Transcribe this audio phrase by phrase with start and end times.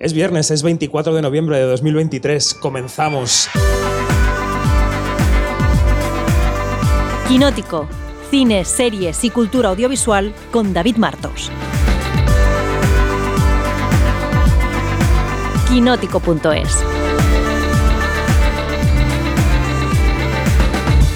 [0.00, 2.54] Es viernes, es 24 de noviembre de 2023.
[2.54, 3.50] Comenzamos.
[7.28, 7.86] Quinótico.
[8.30, 11.50] Cine, series y cultura audiovisual con David Martos.
[15.68, 16.99] Quinótico.es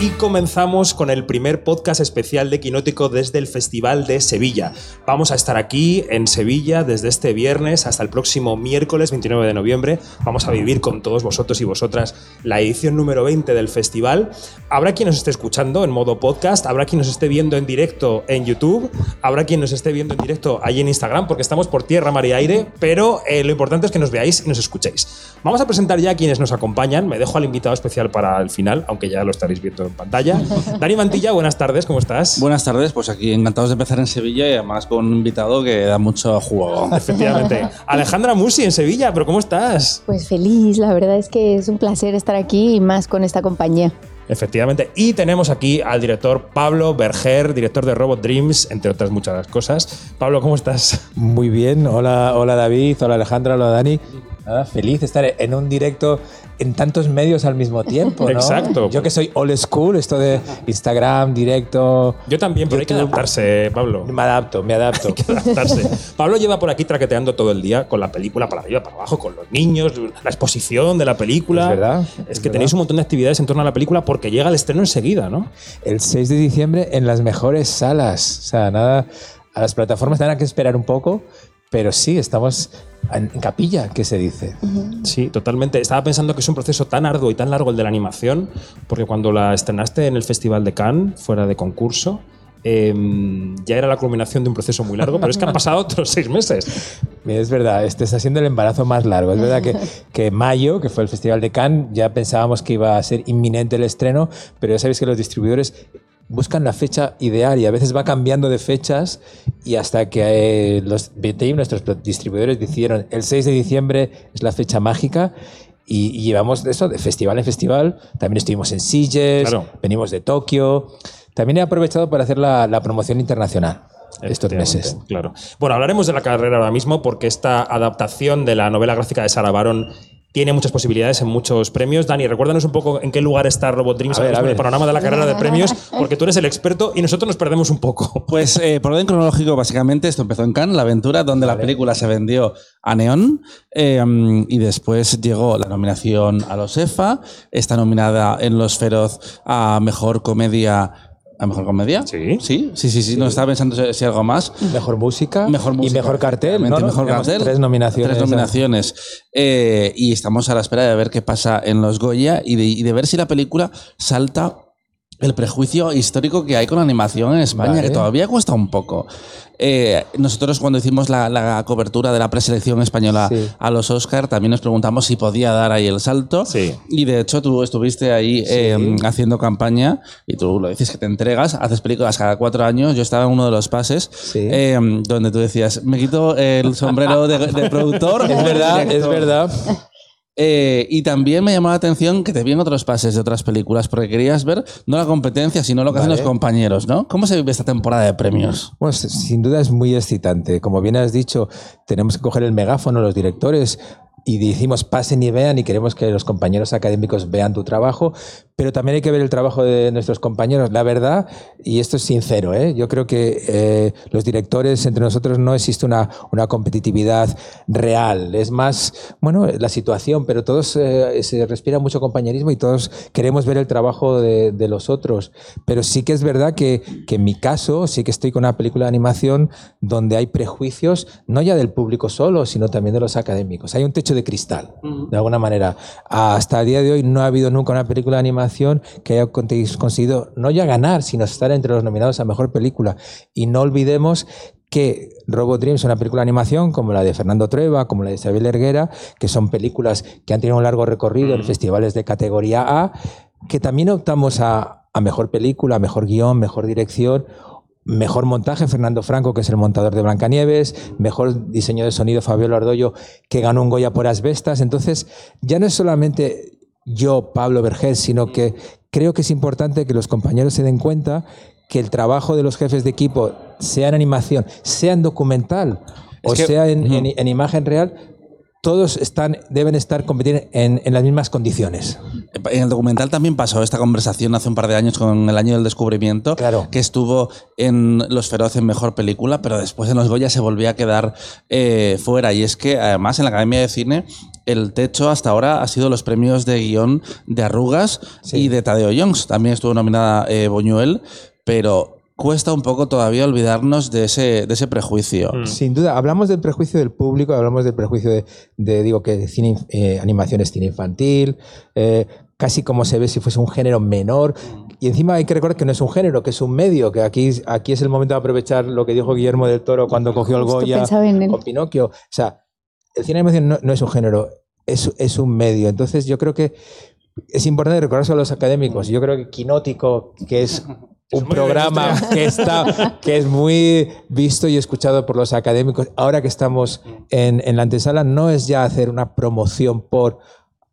[0.04, 4.74] Y comenzamos con el primer podcast especial de Quinótico desde el Festival de Sevilla.
[5.06, 9.54] Vamos a estar aquí en Sevilla desde este viernes hasta el próximo miércoles 29 de
[9.54, 9.98] noviembre.
[10.22, 14.30] Vamos a vivir con todos vosotros y vosotras la edición número 20 del festival.
[14.68, 18.24] Habrá quien nos esté escuchando en modo podcast, habrá quien nos esté viendo en directo
[18.28, 18.90] en YouTube,
[19.22, 22.26] habrá quien nos esté viendo en directo ahí en Instagram, porque estamos por tierra, mar
[22.26, 25.34] y aire, pero eh, lo importante es que nos veáis y nos escuchéis.
[25.42, 27.08] Vamos a presentar ya a quienes nos acompañan.
[27.08, 30.40] Me dejo al invitado especial para el final, aunque ya lo estaréis viendo en pantalla.
[30.78, 32.38] Dani Mantilla, buenas tardes, ¿cómo estás?
[32.40, 35.84] Buenas tardes, pues aquí encantados de empezar en Sevilla y además con un invitado que
[35.84, 36.94] da mucho juego.
[36.94, 37.68] Efectivamente.
[37.86, 40.02] Alejandra Musi en Sevilla, pero ¿cómo estás?
[40.06, 43.42] Pues feliz, la verdad es que es un placer estar aquí y más con esta
[43.42, 43.92] compañía.
[44.28, 44.90] Efectivamente.
[44.94, 50.12] Y tenemos aquí al director Pablo Berger, director de Robot Dreams, entre otras muchas cosas.
[50.18, 51.08] Pablo, ¿cómo estás?
[51.14, 51.86] Muy bien.
[51.86, 54.00] Hola, hola David, hola Alejandra, hola Dani.
[54.46, 56.20] Nada, feliz de estar en un directo
[56.58, 58.30] en tantos medios al mismo tiempo, ¿no?
[58.30, 58.90] Exacto.
[58.90, 62.14] Yo que soy old school, esto de Instagram, directo.
[62.28, 63.06] Yo también, pero hay que YouTube.
[63.08, 64.04] adaptarse, Pablo.
[64.04, 65.08] Me adapto, me adapto.
[65.08, 65.88] Hay que adaptarse.
[66.16, 69.18] Pablo lleva por aquí traqueteando todo el día con la película para arriba, para abajo,
[69.18, 71.62] con los niños, la exposición de la película.
[71.64, 72.52] Es verdad, Es, es que verdad.
[72.52, 75.28] tenéis un montón de actividades en torno a la película porque llega el estreno enseguida,
[75.30, 75.50] ¿no?
[75.84, 78.38] El 6 de diciembre en las mejores salas.
[78.40, 79.06] O sea, nada,
[79.54, 81.22] a las plataformas tendrán que esperar un poco,
[81.70, 82.70] pero sí, estamos
[83.12, 84.54] en, en capilla, que se dice.
[85.02, 85.80] Sí, totalmente.
[85.80, 88.48] Estaba pensando que es un proceso tan arduo y tan largo el de la animación,
[88.86, 92.20] porque cuando la estrenaste en el Festival de Cannes, fuera de concurso,
[92.62, 95.78] em, ya era la culminación de un proceso muy largo, pero es que han pasado
[95.78, 97.00] otros seis meses.
[97.24, 99.32] Mira, Es verdad, este está siendo el embarazo más largo.
[99.32, 99.76] Es verdad que,
[100.12, 103.76] que mayo, que fue el Festival de Cannes, ya pensábamos que iba a ser inminente
[103.76, 105.74] el estreno, pero ya sabéis que los distribuidores
[106.28, 109.20] buscan la fecha ideal y a veces va cambiando de fechas
[109.64, 114.52] y hasta que eh, los BTI, nuestros distribuidores, decidieron el 6 de diciembre es la
[114.52, 115.34] fecha mágica
[115.86, 117.98] y, y llevamos eso de festival en festival.
[118.18, 118.80] También estuvimos en
[119.46, 119.66] Claro.
[119.82, 120.88] venimos de Tokio.
[121.34, 123.82] También he aprovechado para hacer la, la promoción internacional
[124.22, 124.96] estos meses.
[125.08, 125.34] Claro.
[125.58, 129.28] Bueno, hablaremos de la carrera ahora mismo porque esta adaptación de la novela gráfica de
[129.28, 129.92] Sarah Baron
[130.34, 132.08] tiene muchas posibilidades en muchos premios.
[132.08, 134.92] Dani, recuérdanos un poco en qué lugar está Robot Dreams ver, en el panorama de
[134.92, 138.26] la carrera de premios, porque tú eres el experto y nosotros nos perdemos un poco.
[138.34, 141.94] Pues eh, por orden cronológico, básicamente, esto empezó en Cannes, la aventura, donde la película
[141.94, 144.02] se vendió a Neon eh,
[144.48, 147.20] y después llegó la nominación a los EFA,
[147.52, 151.13] está nominada en Los Feroz a Mejor Comedia.
[151.38, 152.06] ¿A Mejor Comedia?
[152.06, 152.38] Sí.
[152.40, 153.16] Sí, sí, sí, sí.
[153.16, 154.52] No estaba pensando si, si algo más.
[154.72, 156.62] Mejor música, Mejor música, y mejor cartel.
[156.62, 156.78] ¿no?
[156.78, 156.86] ¿no?
[156.86, 157.42] mejor cartel.
[157.42, 158.16] Tres nominaciones.
[158.16, 158.94] Tres nominaciones.
[159.32, 162.64] Eh, y estamos a la espera de ver qué pasa en los Goya y de,
[162.64, 164.63] y de ver si la película salta
[165.20, 167.82] el prejuicio histórico que hay con la animación en España, Vale.
[167.82, 169.06] que todavía cuesta un poco.
[169.56, 173.48] Eh, nosotros cuando hicimos la, la cobertura de la preselección española Sí.
[173.60, 176.44] a los Oscar, también nos preguntamos si podía dar ahí el salto.
[176.44, 176.74] Sí.
[176.90, 181.06] Y de hecho tú estuviste ahí eh, haciendo campaña y tú lo dices que te
[181.06, 182.96] entregas, haces películas cada cuatro años.
[182.96, 184.76] Yo estaba en uno de los pases eh,
[185.06, 188.22] donde tú decías, me quito el sombrero de, de productor.
[188.30, 189.10] Es verdad, es director".
[189.10, 189.50] verdad.
[190.36, 193.44] Eh, y también me llamó la atención que te vi en otros pases de otras
[193.44, 197.06] películas porque querías ver no la competencia, sino lo que hacen los compañeros, ¿no?
[197.06, 198.72] ¿Cómo se vive esta temporada de premios?
[198.80, 200.60] Bueno, sin duda es muy excitante.
[200.60, 201.48] Como bien has dicho,
[201.86, 203.78] tenemos que coger el megáfono los directores
[204.24, 208.14] y decimos pasen y vean y queremos que los compañeros académicos vean tu trabajo,
[208.56, 210.70] pero también hay que ver el trabajo de nuestros compañeros.
[210.70, 211.26] La verdad,
[211.64, 212.74] y esto es sincero, ¿eh?
[212.74, 218.32] yo creo que eh, los directores entre nosotros no existe una, una competitividad real.
[218.36, 223.44] Es más, bueno, la situación, pero todos eh, se respira mucho compañerismo y todos queremos
[223.44, 225.32] ver el trabajo de, de los otros.
[225.66, 228.56] Pero sí que es verdad que, que en mi caso sí que estoy con una
[228.56, 229.50] película de animación
[229.80, 233.74] donde hay prejuicios, no ya del público solo, sino también de los académicos.
[233.74, 234.76] Hay un techo de cristal,
[235.10, 235.76] de alguna manera.
[236.08, 238.43] Hasta el día de hoy no ha habido nunca una película de animación
[239.02, 242.96] que haya conseguido no ya ganar, sino estar entre los nominados a mejor película.
[243.32, 244.26] Y no olvidemos
[244.70, 248.10] que Robot Dreams es una película de animación como la de Fernando Trueba, como la
[248.10, 252.04] de Isabel Erguera, que son películas que han tenido un largo recorrido en festivales de
[252.04, 252.92] categoría A,
[253.48, 257.26] que también optamos a, a mejor película, mejor guion, mejor dirección.
[257.86, 260.94] Mejor montaje, Fernando Franco, que es el montador de Blancanieves.
[260.98, 262.94] Mejor diseño de sonido, Fabiola Ardoyo,
[263.28, 264.62] que ganó un Goya por Asbestas.
[264.62, 265.06] Entonces,
[265.42, 268.54] ya no es solamente yo, Pablo Vergés, sino que
[268.90, 271.24] creo que es importante que los compañeros se den cuenta
[271.68, 275.80] que el trabajo de los jefes de equipo, sea en animación, sea en documental
[276.22, 278.13] o que- sea en, en- en imagen real,
[278.64, 282.00] todos están, deben estar competir en, en las mismas condiciones.
[282.50, 285.54] En el documental también pasó esta conversación hace un par de años con el año
[285.54, 286.66] del descubrimiento, Claro.
[286.72, 290.70] que estuvo en Los Feroz en Mejor Película, pero después en Los Goya se volvía
[290.70, 291.14] a quedar
[291.48, 292.32] eh, fuera.
[292.32, 294.04] Y es que además en la Academia de Cine
[294.46, 298.38] el techo hasta ahora ha sido los premios de guion de Arrugas Sí.
[298.38, 299.26] y de Tadeo Jones.
[299.28, 301.02] También estuvo nominada eh, Buñuel,
[301.44, 305.32] pero cuesta un poco todavía olvidarnos de ese, de ese prejuicio.
[305.32, 305.46] Mm.
[305.46, 308.24] Sin duda, hablamos del prejuicio del público, hablamos del prejuicio de,
[308.56, 311.36] de, digo, que cine, eh, animación es cine infantil,
[311.74, 312.06] eh,
[312.36, 314.34] casi como se ve si fuese un género menor.
[314.80, 317.02] Y encima hay que recordar que no es un género, que es un medio, que
[317.02, 320.36] aquí, aquí es el momento de aprovechar lo que dijo Guillermo del Toro cuando cogió
[320.36, 320.84] el Goya
[321.30, 321.86] o Pinocchio.
[321.86, 322.44] O sea,
[322.94, 324.28] el cine de animación no, no es un género,
[324.66, 325.68] es, es un medio.
[325.68, 326.54] Entonces yo creo que
[327.28, 328.88] es importante recordárselo a los académicos.
[328.88, 330.66] Yo creo que Quinótico, que es
[331.14, 335.88] un programa que está que es muy visto y escuchado por los académicos.
[335.96, 340.18] Ahora que estamos en, en la antesala, no es ya hacer una promoción por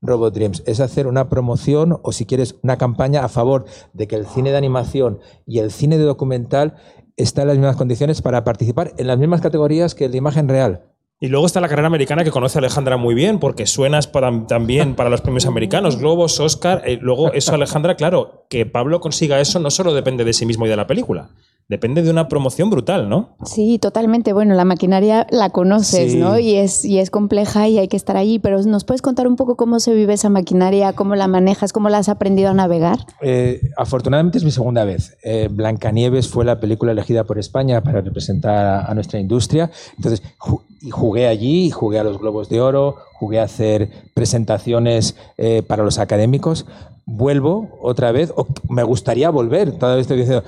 [0.01, 4.15] Robot Dreams, es hacer una promoción o si quieres una campaña a favor de que
[4.15, 6.75] el cine de animación y el cine de documental
[7.17, 10.47] están en las mismas condiciones para participar en las mismas categorías que el de imagen
[10.47, 10.90] real.
[11.23, 14.11] Y luego está la carrera americana que conoce Alejandra muy bien, porque suenas
[14.47, 16.81] también para los premios americanos, Globos, Oscar.
[16.83, 20.65] eh, luego, eso, Alejandra, claro, que Pablo consiga eso no solo depende de sí mismo
[20.65, 21.29] y de la película,
[21.71, 23.29] depende de una promoción brutal, ¿no?
[23.45, 24.33] Sí, totalmente.
[24.33, 26.17] Bueno, la maquinaria la conoces, Sí.
[26.17, 26.37] ¿no?
[26.37, 29.37] Y es, y es compleja y hay que estar allí, pero ¿nos puedes contar un
[29.37, 32.99] poco cómo se vive esa maquinaria, cómo la manejas, cómo la has aprendido a navegar?
[33.21, 35.17] Eh, afortunadamente es mi segunda vez.
[35.23, 39.71] Eh, Blancanieves fue la película elegida por España para representar a, nuestra industria.
[39.95, 45.15] Entonces, ju- y jugué allí, jugué a los Globos de Oro, jugué a hacer presentaciones
[45.37, 46.65] eh, para los académicos.
[47.05, 50.43] Vuelvo otra vez, o me gustaría volver, todavía estoy diciendo,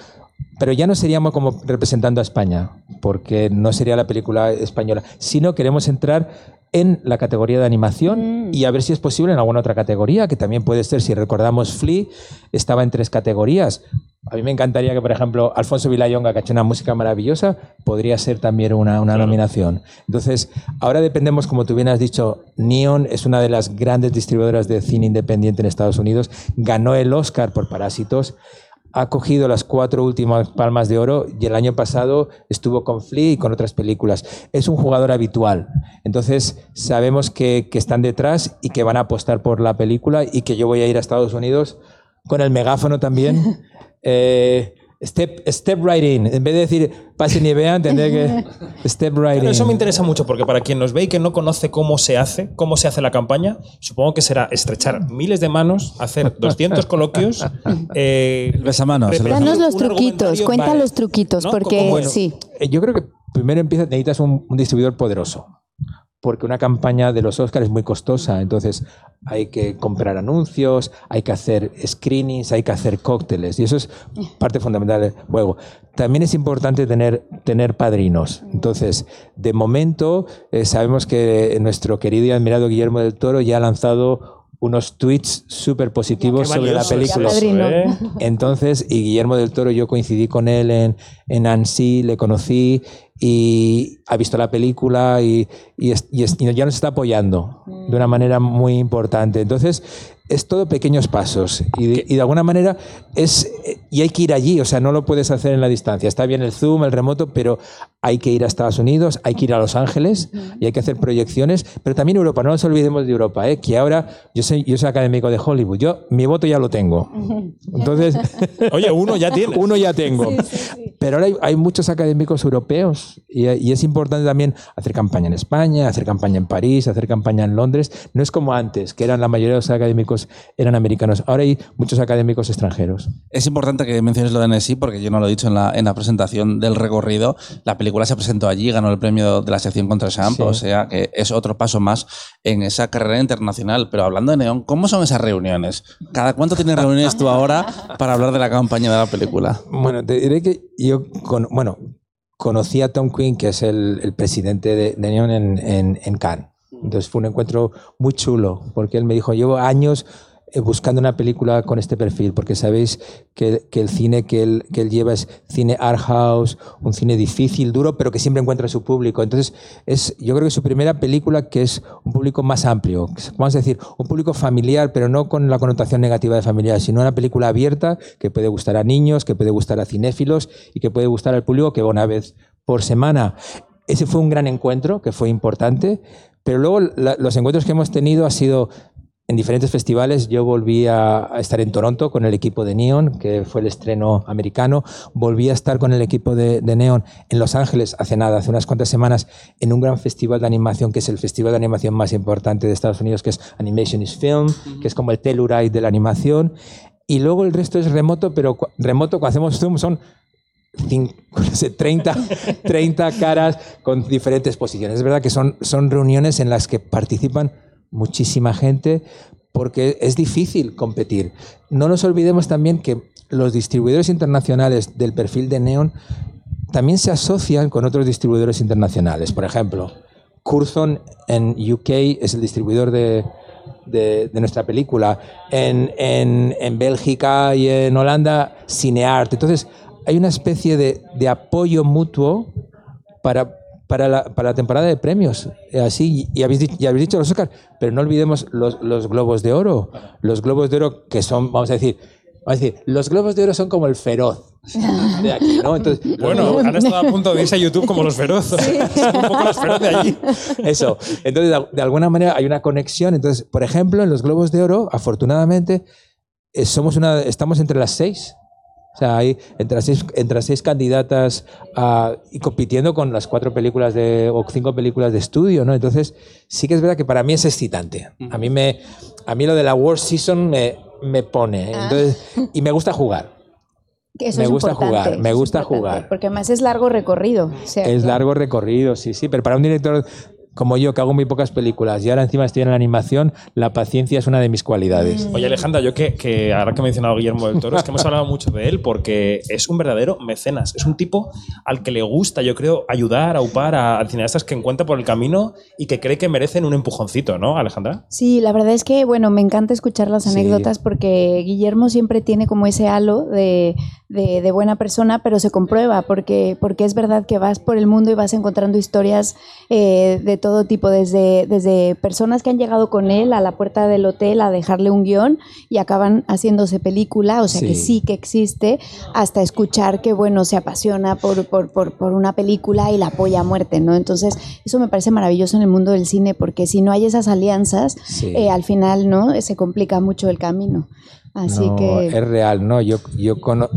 [0.59, 2.71] pero ya no seríamos como representando a España,
[3.01, 6.29] porque no sería la película española, sino queremos entrar
[6.73, 10.27] en la categoría de animación y a ver si es posible en alguna otra categoría,
[10.27, 12.05] que también puede ser, si recordamos, Flea
[12.51, 13.83] estaba en tres categorías.
[14.31, 17.57] A mí me encantaría que, por ejemplo, Alfonso Vilayonga, que ha hecho una música maravillosa,
[17.83, 19.83] podría ser también una, una nominación.
[20.07, 24.67] Entonces, ahora dependemos, como tú bien has dicho, Neon es una de las grandes distribuidoras
[24.67, 28.35] de cine independiente en Estados Unidos, ganó el Oscar por Parásitos
[28.93, 33.31] ha cogido las cuatro últimas palmas de oro y el año pasado estuvo con Flea
[33.31, 34.47] y con otras películas.
[34.53, 35.67] Es un jugador habitual.
[36.03, 40.43] Entonces sabemos que, que están detrás y que van a apostar por la película y
[40.43, 41.79] que yo voy a ir a Estados Unidos
[42.27, 43.59] con el megáfono también.
[44.05, 46.27] Eh, step, step right in.
[46.27, 48.43] En vez de decir pasen y vean, tendré que
[48.89, 49.49] step right Pero in.
[49.51, 52.17] eso me interesa mucho porque para quien nos ve y que no conoce cómo se
[52.17, 56.85] hace, cómo se hace la campaña, supongo que será estrechar miles de manos, hacer 200
[56.85, 57.45] coloquios.
[57.95, 60.79] Eh, besamanos, preparar Danos los truquitos, cuenta vale.
[60.79, 61.51] los truquitos, ¿No?
[61.51, 62.33] porque Bueno, sí.
[62.59, 63.03] Eh, Yo creo que
[63.33, 65.45] primero empieza, necesitas un, un distribuidor poderoso,
[66.23, 68.85] porque una campaña de los Oscars es muy costosa, entonces
[69.25, 73.89] hay que comprar anuncios, hay que hacer screenings, hay que hacer cócteles, y eso es
[74.37, 75.57] parte fundamental del juego.
[75.95, 78.43] También es importante tener, tener padrinos.
[78.53, 79.05] Entonces,
[79.35, 84.42] de momento, eh, sabemos que nuestro querido y admirado Guillermo del Toro ya ha lanzado
[84.65, 87.29] unos tweets súper positivos sobre la película.
[87.69, 87.97] ¿eh?
[88.19, 90.95] Entonces, y Guillermo del Toro, yo coincidí con él en,
[91.27, 92.81] en Annecy, le conocí
[93.19, 97.63] y ha visto la película y, y es- y es- y ya nos está apoyando
[97.67, 99.41] de una manera muy importante.
[99.41, 99.83] Entonces,
[100.29, 102.77] es todo pequeños pasos y de, y de alguna manera
[103.15, 103.51] es
[103.89, 106.07] y hay que ir allí, o sea, no lo puedes hacer en la distancia.
[106.07, 107.59] Está bien el Zoom, el remoto, pero
[108.01, 110.79] hay que ir a Estados Unidos, hay que ir a Los Ángeles y hay que
[110.79, 113.57] hacer proyecciones, pero también Europa, no nos olvidemos de Europa, ¿eh?
[113.59, 117.11] que ahora yo soy yo soy académico de Hollywood, yo mi voto ya lo tengo.
[117.73, 118.17] Entonces,
[118.71, 119.57] Oye, uno ya tiene.
[119.57, 120.31] uno ya tengo.
[120.99, 125.33] Pero ahora hay, hay muchos académicos europeos y, y es importante también hacer campaña en
[125.33, 128.09] España, hacer campaña en París, hacer campaña en Londres.
[128.13, 130.12] No es como antes, que eran la mayoría de los académicos
[130.57, 131.23] eran americanos.
[131.27, 133.09] Ahora hay muchos académicos extranjeros.
[133.29, 135.71] Es importante que menciones lo de NSI porque yo no lo he dicho en la,
[135.75, 137.35] en la presentación del recorrido.
[137.65, 140.41] La película se presentó allí, ganó el premio de la sección contra Champ, Sí.
[140.43, 142.05] o sea que es otro paso más
[142.43, 143.89] en esa carrera internacional.
[143.89, 145.83] Pero hablando de Neón, ¿cómo son esas reuniones?
[146.13, 147.65] ¿Cada cuánto tienes reuniones tú ahora
[147.97, 149.59] para hablar de la campaña de la película?
[149.71, 151.77] Bueno, te diré que yo, con, bueno,
[152.37, 156.17] conocí a Tom Quinn, que es el, el presidente de, de Neon en, en, en
[156.17, 156.47] Cannes.
[156.83, 160.05] Entonces fue un encuentro muy chulo, porque él me dijo, llevo años
[160.55, 162.99] eh, buscando una película con este perfil, porque sabéis
[163.33, 167.17] que, que el cine que él, que él lleva es cine art house, un cine
[167.17, 169.23] difícil, duro, pero que siempre encuentra su público.
[169.23, 169.55] Entonces,
[169.87, 173.57] es, yo creo que su primera película que es un público más amplio, vamos a
[173.57, 177.47] decir, un público familiar, pero no con la connotación negativa de familiar, sino una película
[177.47, 181.33] abierta que puede gustar a niños, que puede gustar a cinéfilos y que puede gustar
[181.33, 183.33] al público que va una vez por semana.
[183.87, 186.01] Ese fue un gran encuentro, que fue importante,
[186.43, 188.69] Pero luego la- los encuentros que hemos tenido ha sido
[189.27, 190.27] en diferentes festivales.
[190.27, 194.23] Yo volví a, estar en Toronto con el equipo de Neon, que fue el estreno
[194.27, 194.83] americano.
[195.13, 198.49] Volví a estar con el equipo de, de Neon en Los Ángeles hace nada, hace
[198.49, 199.27] unas cuantas semanas,
[199.61, 202.73] en un gran festival de animación, que es el festival de animación más importante de
[202.73, 204.47] Estados Unidos, que es Animation is Film,
[204.81, 206.53] que es como el Telluride de la animación.
[207.07, 209.99] Y luego el resto es remoto, pero remoto cuando hacemos Zoom son
[211.77, 212.15] 30,
[212.63, 214.97] 30 caras con diferentes posiciones.
[214.97, 217.51] Es verdad que son, son reuniones en las que participan
[217.91, 219.03] muchísima gente
[219.51, 221.31] porque es difícil competir.
[221.69, 225.93] No nos olvidemos también que los distribuidores internacionales del perfil de Neon
[226.71, 229.31] también se asocian con otros distribuidores internacionales.
[229.31, 229.91] Por ejemplo,
[230.41, 231.89] Curzon en UK
[232.19, 233.23] es el distribuidor de,
[233.85, 235.19] de- de nuestra película.
[235.51, 239.33] En, en- en Bélgica y en Holanda, Cineart.
[239.33, 239.67] Entonces,
[240.05, 242.53] hay una especie de, de apoyo mutuo
[243.21, 243.57] para,
[243.87, 245.49] para, la, para la temporada de premios.
[245.71, 249.07] Eh, Así, y habéis, dicho, y habéis dicho los Oscar, pero no olvidemos los, los
[249.07, 249.91] Globos de Oro.
[250.21, 251.97] Los Globos de Oro que son, vamos a decir,
[252.45, 254.53] vamos a decir, los Globos de Oro son como el feroz
[255.21, 255.75] de aquí, ¿no?
[255.75, 258.45] Entonces, Bueno, han estado a punto de irse a YouTube como los feroz.
[258.45, 258.59] Son
[259.15, 260.17] un poco los feroz de allí.
[260.63, 260.97] Eso.
[261.23, 263.13] Entonces, de, de alguna manera hay una conexión.
[263.13, 265.83] Entonces, por ejemplo, en los Globos de Oro, afortunadamente,
[266.53, 268.35] eh, somos una, estamos entre las seis.
[268.93, 271.45] O sea, hay entre las seis, entre las seis candidatas
[271.75, 275.73] ah, y compitiendo con las cuatro películas de, o cinco películas de estudio, ¿no?
[275.73, 276.13] Entonces,
[276.47, 278.11] sí que es verdad que para mí es excitante.
[278.29, 278.81] A mí, me,
[279.25, 281.71] a mí lo de la World Season me, me pone.
[281.71, 282.23] Entonces,
[282.53, 283.33] y me gusta jugar.
[284.19, 286.07] Eso Me es gusta jugar, me gusta jugar.
[286.07, 287.51] Porque además es largo recorrido.
[287.63, 290.05] Es largo recorrido, sí, sí, pero para un director
[290.53, 293.73] como yo, que hago muy pocas películas y ahora encima estoy en la animación, la
[293.73, 295.29] paciencia es una de mis cualidades.
[295.33, 297.91] Oye, Alejandra, yo que, que ahora que he mencionado a Guillermo del Toro, es que
[297.91, 300.73] hemos hablado mucho de él porque es un verdadero mecenas.
[300.75, 301.31] Es un tipo
[301.65, 305.05] al que le gusta, yo creo, ayudar, aupar a, a cineastas que encuentra por el
[305.05, 308.05] camino y que cree que merecen un empujoncito, ¿no, Alejandra?
[308.09, 310.29] Sí, la verdad es que, bueno, me encanta escuchar las Sí.
[310.29, 313.75] anécdotas porque Guillermo siempre tiene como ese halo de,
[314.13, 317.87] de- de buena persona, pero se comprueba porque, porque es verdad que vas por el
[317.87, 319.35] mundo y vas encontrando historias
[319.69, 323.87] eh, de todo tipo, desde, desde personas que han llegado con él a la puerta
[323.87, 328.01] del hotel a dejarle un guion y acaban haciéndose película, o sea que Sí.
[328.05, 328.79] que existe,
[329.15, 333.39] hasta escuchar que, bueno, se apasiona por, por, por, por una película y la apoya
[333.39, 333.95] a muerte, ¿no?
[333.95, 337.27] Entonces, eso me parece maravilloso en el mundo del cine porque si no hay esas
[337.27, 338.33] alianzas, Sí.
[338.35, 340.87] eh, al final no se complica mucho el camino
[341.33, 342.79] así No, que Es real, ¿no?
[342.79, 343.69] Yo, yo cono-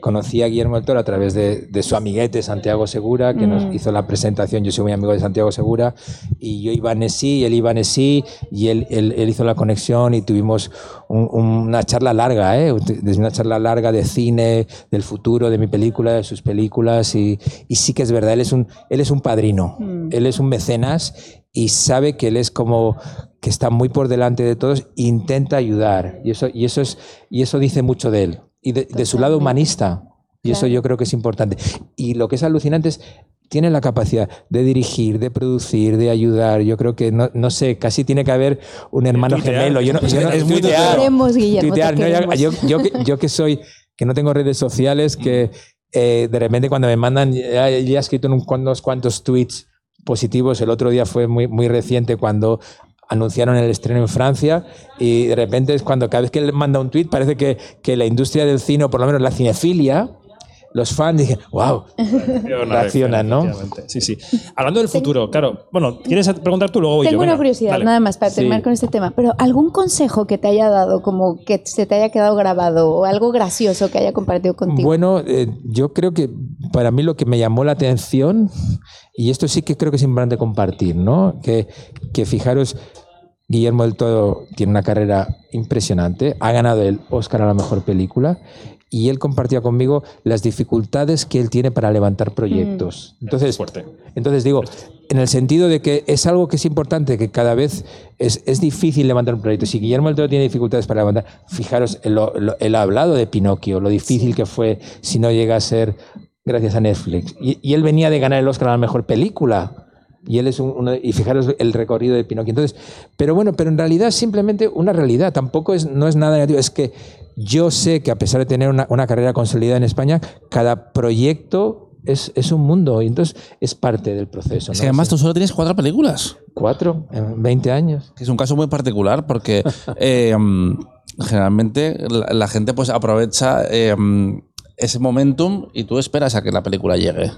[0.00, 3.50] conocí a Guillermo del Toro a través de, de su amiguete Santiago Segura, que Mm.
[3.50, 4.64] nos hizo la presentación.
[4.64, 5.94] Yo soy muy amigo de Santiago Segura
[6.38, 9.44] y yo iba a Nesí y él iba a Nesí y él, él- él hizo
[9.44, 10.70] la conexión y tuvimos
[11.08, 12.72] un- una charla larga, ¿eh?
[12.72, 17.74] Una charla larga de cine, del futuro, de mi película, de sus películas y, y
[17.76, 20.08] sí que es verdad, él es un, él es un padrino, Mm.
[20.12, 21.14] él es un mecenas
[21.52, 22.96] y sabe que él es como
[23.40, 26.98] que está muy por delante de todos, intenta ayudar y eso y eso es
[27.30, 30.04] y eso dice mucho de él y de, de su lado humanista
[30.42, 31.56] y eso yo creo que es importante
[31.96, 33.00] y lo que es alucinante es
[33.48, 36.60] tiene la capacidad de dirigir, de producir, de ayudar.
[36.60, 38.60] Yo creo que no, no sé, casi tiene que haber
[38.90, 39.54] un hermano tuitear.
[39.62, 39.80] gemelo.
[39.80, 40.96] Yo no, yo no- Es muy tuitear, tuitero.
[40.98, 43.60] queremos tuitear, no, yo, yo que, yo que soy,
[43.96, 45.50] que no tengo redes sociales, que
[45.92, 49.66] eh, de repente cuando me mandan, ya, ya he escrito un- unos cuantos tweets
[50.04, 50.60] positivos.
[50.60, 52.60] El otro día fue muy, muy reciente cuando
[53.08, 54.64] anunciaron el estreno en Francia
[54.98, 57.96] y de repente es cuando cada vez que él manda un tweet parece que, que
[57.96, 60.10] la industria del cine, o por lo menos la cinefilia,
[60.74, 61.84] los fans dicen, wow,
[62.68, 63.44] reaccionan, ¿no?
[63.86, 64.18] Sí, sí.
[64.54, 65.66] Hablando del futuro, claro.
[65.72, 67.10] Bueno, ¿quieres preguntar tú luego voy yo?
[67.10, 67.84] tengo una Venga, curiosidad dale.
[67.84, 68.36] nada más para Sí.
[68.36, 71.94] terminar con este tema pero algún consejo que te haya dado como que se te
[71.94, 76.30] haya quedado grabado o algo gracioso que haya compartido contigo Bueno, eh, yo creo que
[76.72, 78.50] para mí lo que me llamó la atención,
[79.14, 81.40] y esto sí que creo que es importante compartir, ¿no?
[81.42, 81.66] Que,
[82.12, 82.76] que fijaros,
[83.48, 88.38] Guillermo del Toro tiene una carrera impresionante, ha ganado el Oscar a la mejor película.
[88.90, 93.16] Y él compartía conmigo las dificultades que él tiene para levantar proyectos.
[93.20, 93.84] Entonces, Fuerte.
[94.14, 94.62] entonces digo,
[95.10, 97.84] en el sentido de que es algo que es importante, que cada vez
[98.18, 99.66] es, es difícil levantar un proyecto.
[99.66, 103.14] Si Guillermo del Toro tiene dificultades para levantar, fijaros, él, lo- lo- él ha hablado
[103.14, 105.94] de Pinocchio, lo difícil que fue si no llega a ser
[106.46, 107.34] gracias a Netflix.
[107.40, 109.84] Y, y él venía de ganar el Oscar a la mejor película.
[110.26, 112.50] Y él es un, uno- y fijaros el recorrido de Pinocchio.
[112.52, 112.74] Entonces,
[113.18, 115.32] pero bueno, pero en realidad es simplemente una realidad.
[115.32, 116.58] Tampoco es, no es nada negativo.
[116.58, 116.92] Es que
[117.38, 121.90] yo sé que a pesar de tener una, una carrera consolidada en España, cada proyecto
[122.04, 123.00] es, es un mundo.
[123.02, 124.72] Y entonces es parte del proceso.
[124.72, 126.36] Es que además tú solo tienes cuatro películas.
[126.54, 128.12] Cuatro, en 20 años.
[128.18, 129.62] es un caso muy particular porque
[129.96, 130.36] eh,
[131.20, 133.94] generalmente la, la gente pues aprovecha eh,
[134.76, 137.30] ese momentum y tú esperas a que la película llegue.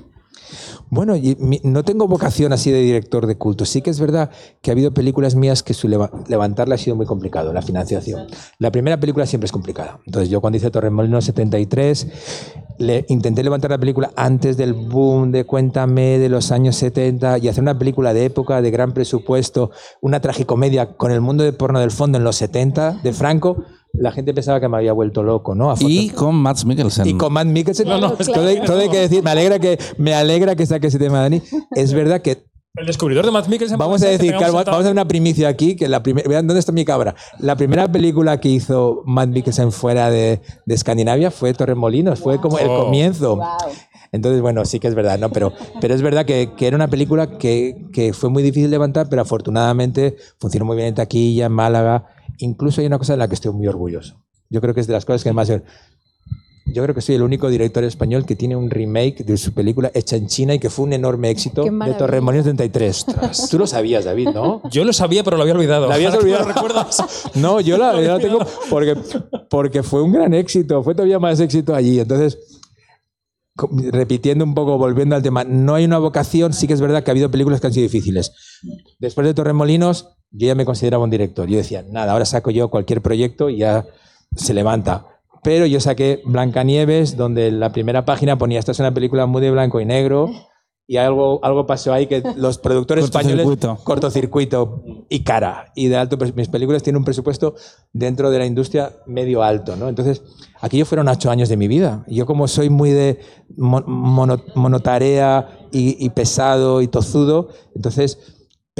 [0.91, 1.15] Bueno,
[1.63, 3.65] no tengo vocación así de director de culto.
[3.65, 4.31] Sí que es verdad
[4.61, 8.27] que ha habido películas mías que su leva- levantarla ha sido muy complicado, la financiación.
[8.59, 10.01] La primera película siempre es complicada.
[10.05, 12.09] Entonces yo cuando hice Torremolinos 73,
[12.79, 17.49] le, intenté levantar la película antes del boom de Cuéntame de los años 70 y
[17.49, 19.71] hacer una película de época, de gran presupuesto,
[20.01, 23.65] una tragicomedia con el mundo de porno del fondo en los 70 de Franco.
[23.93, 25.75] La gente pensaba que me había vuelto loco, ¿no?
[25.81, 27.07] Y con Matt Mikkelsen.
[27.07, 28.47] Y con Matt Mikkelsen, No, no, todo, claro.
[28.49, 31.43] hay- todo hay que decir, me alegra que, me alegra que saque ese tema, Dani.
[31.75, 32.45] Es verdad que
[32.77, 33.77] El descubridor de Matt Mikkelsen.
[33.79, 36.61] vamos a decir, claro, vamos a hacer una primicia aquí, que la primera, vean dónde
[36.61, 37.17] está mi cabra.
[37.41, 42.59] La primera película que hizo Matt Mikkelsen fuera de, de Escandinavia fue Torremolinos, fue como
[42.61, 43.41] el comienzo.
[44.13, 45.31] Entonces, bueno, sí que es verdad, ¿no?
[45.31, 49.09] Pero, pero es verdad que, que era una película que, que fue muy difícil levantar,
[49.09, 52.07] pero afortunadamente funcionó muy bien en taquilla, en Málaga.
[52.41, 54.23] Incluso hay una cosa de la que estoy muy orgulloso.
[54.49, 55.51] Yo creo que es de las cosas que más...
[56.73, 59.91] Yo creo que soy el único director español que tiene un remake de su película
[59.95, 61.95] hecha en China y que fue un enorme éxito de.
[61.95, 63.07] Torremolinos 33.
[63.51, 64.63] Tú lo sabías, David, ¿no?
[64.71, 65.89] Yo lo sabía, pero lo había olvidado.
[65.89, 66.47] ¿La habías olvidado?
[66.47, 67.03] lo recuerdas?
[67.35, 68.97] No, yo la, yo la tengo porque,
[69.49, 71.99] porque fue un gran éxito, fue todavía más éxito allí.
[71.99, 72.39] Entonces,
[73.93, 77.11] repitiendo un poco, volviendo al tema, no hay una vocación, sí que es verdad que
[77.11, 78.33] ha habido películas que han sido difíciles.
[78.99, 81.49] Después de Torremolinos, yo ya me consideraba un director.
[81.49, 83.85] Yo decía, nada, ahora saco yo cualquier proyecto y ya
[84.37, 85.07] se levanta.
[85.43, 89.51] Pero yo saqué Blancanieves, donde la primera página ponía, esta es una película muy de
[89.51, 90.29] blanco y negro,
[90.87, 93.47] y algo, algo pasó ahí que los productores españoles
[93.85, 94.83] Cortocircuito.
[95.09, 97.55] y cara y de alto pres- mis películas tienen un presupuesto
[97.93, 100.21] dentro de la industria medio alto no entonces
[100.61, 103.21] aquello fueron ocho años de mi vida yo como soy muy de
[103.57, 108.19] mo- mono- monotarea y, y pesado y tozudo entonces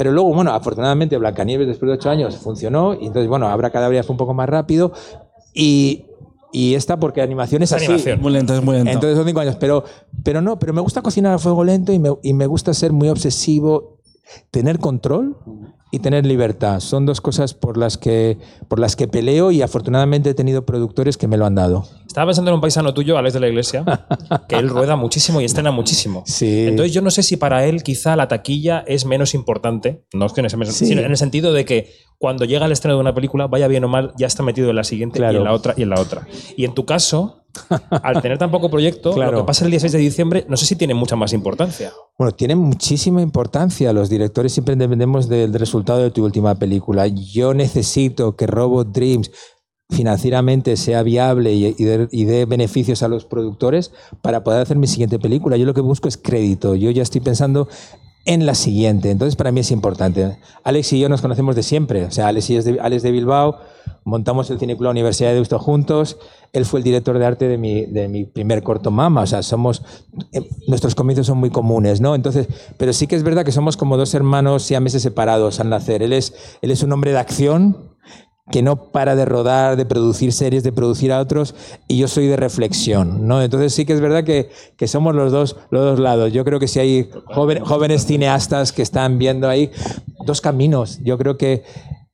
[0.01, 4.01] pero luego bueno afortunadamente Blancanieves después de ocho años funcionó y entonces bueno Abra Cadabra
[4.01, 4.93] fue un poco más rápido
[5.53, 6.05] y
[6.51, 8.19] y esta porque animación es así animación.
[8.19, 8.89] Muy lento, es muy lento.
[8.89, 9.57] entonces son cinco años.
[9.57, 9.85] Pero,
[10.23, 12.91] pero no, pero me gusta cocinar a fuego lento y me, y me gusta ser
[12.91, 13.99] muy obsesivo,
[14.49, 15.37] tener control
[15.91, 16.79] y tener libertad.
[16.79, 21.17] Son dos cosas por las que, por las que peleo y afortunadamente he tenido productores
[21.17, 21.85] que me lo han dado.
[22.07, 23.83] Estaba pensando en un paisano tuyo, Alex de la Iglesia,
[24.49, 26.23] que él rueda muchísimo y estrena muchísimo.
[26.25, 26.67] Sí.
[26.67, 30.33] Entonces yo no sé si para él quizá la taquilla es menos importante, no es
[30.33, 30.85] que en ese Sí.
[30.85, 33.83] sino en el sentido de que cuando llega el estreno de una película, vaya bien
[33.83, 35.99] o mal, ya está metido en la siguiente y en la otra y en la
[35.99, 36.27] otra.
[36.55, 37.40] Y en tu caso,
[37.89, 39.31] al tener tan poco proyecto, Claro.
[39.33, 41.91] lo que pasa el día 6 de diciembre, no sé si tiene mucha más importancia.
[42.17, 43.91] Bueno, tiene muchísima importancia.
[43.93, 47.07] Los directores siempre dependemos del resultado de tu última película.
[47.07, 49.31] Yo necesito que Robot Dreams
[49.89, 54.77] financieramente sea viable y, y dé, y dé beneficios a los productores para poder hacer
[54.77, 55.57] mi siguiente película.
[55.57, 56.75] Yo lo que busco es crédito.
[56.75, 57.67] Yo ya estoy pensando
[58.25, 59.09] en la siguiente.
[59.11, 60.37] Entonces, para mí es importante.
[60.63, 62.05] Alex y yo nos conocemos de siempre.
[62.05, 63.57] O sea, Alex y yo es de, Alex de Bilbao,
[64.03, 66.17] montamos el Cineclub Universidad de Deusto juntos.
[66.53, 69.21] Él fue el director de arte de mi, de mi primer corto Mama.
[69.21, 69.83] O sea, somos.
[70.33, 72.15] eh, nuestros comienzos son muy comunes, ¿no?
[72.15, 76.03] Entonces, pero sí que es verdad que somos como dos hermanos siameses separados al nacer.
[76.03, 77.91] Él es, él es un hombre de acción
[78.51, 81.55] que no para de rodar, de producir series, de producir a otros,
[81.87, 83.41] y yo soy de reflexión, ¿no?
[83.41, 86.33] Entonces sí que es verdad que, que somos los dos, los dos lados.
[86.33, 89.71] Yo creo que si hay jóvenes cineastas que están viendo ahí
[90.25, 91.63] dos caminos, yo creo que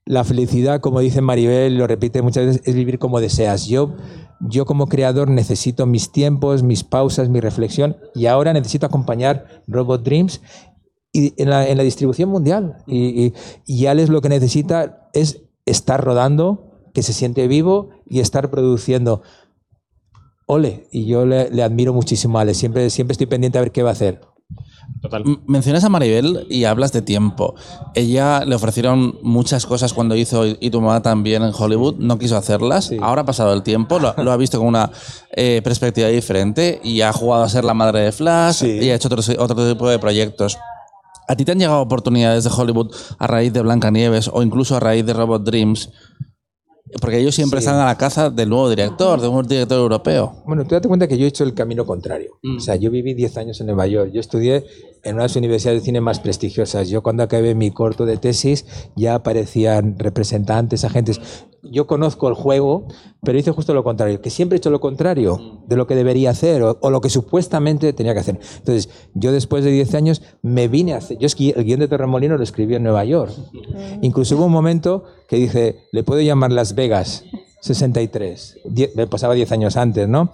[0.07, 3.67] la felicidad, como dice Maribel, lo repite muchas veces, es vivir como deseas.
[3.67, 3.95] Yo,
[4.39, 10.03] yo como creador necesito mis tiempos, mis pausas, mi reflexión, y ahora necesito acompañar Robot
[10.03, 10.41] Dreams
[11.11, 12.77] y en, la, en la distribución mundial.
[12.87, 13.33] Y, y,
[13.65, 19.21] y Alex lo que necesita es estar rodando, que se siente vivo y estar produciendo.
[20.45, 23.71] Ole, y yo le, le admiro muchísimo a Alex, siempre, siempre estoy pendiente a ver
[23.73, 24.21] qué va a hacer.
[25.01, 25.23] Total.
[25.45, 27.53] Mencionas a Maribel y hablas de tiempo.
[27.93, 32.17] Ella le ofrecieron muchas cosas cuando hizo Y y tu mamá también en Hollywood, no
[32.17, 32.85] quiso hacerlas.
[32.85, 32.97] Sí.
[33.01, 34.89] Ahora ha pasado el tiempo, lo, lo ha visto con una
[35.31, 38.79] eh, perspectiva diferente y ha jugado a ser la madre de Flash Sí.
[38.81, 40.57] y ha hecho otro, otro tipo de proyectos.
[41.29, 44.79] ¿A ti te han llegado oportunidades de Hollywood a raíz de Blancanieves o incluso a
[44.79, 45.89] raíz de Robot Dreams?
[47.01, 47.65] Porque ellos siempre Sí.
[47.67, 50.43] están a la caza del nuevo director, de un director europeo.
[50.45, 52.39] Bueno, tú date cuenta que yo he hecho el camino contrario.
[52.57, 54.11] O sea, yo viví 10 años en Nueva York.
[54.13, 54.65] Yo estudié
[55.03, 56.87] en una de las universidades de cine más prestigiosas.
[56.89, 61.19] Yo cuando acabé mi corto de tesis ya aparecían representantes, agentes.
[61.69, 62.87] Yo conozco el juego,
[63.23, 66.29] pero hice justo lo contrario, que siempre he hecho lo contrario de lo que debería
[66.29, 68.39] hacer o, o lo que supuestamente tenía que hacer.
[68.59, 71.17] Entonces, yo después de 10 años me vine a hacer...
[71.17, 73.33] Yo esqui- el guion de Torremolino lo escribí en Nueva York.
[74.01, 77.23] Incluso hubo un momento que dije, le puedo llamar Las Vegas
[77.61, 78.57] 63.
[78.65, 80.33] Die- me pasaba 10 años antes, ¿no?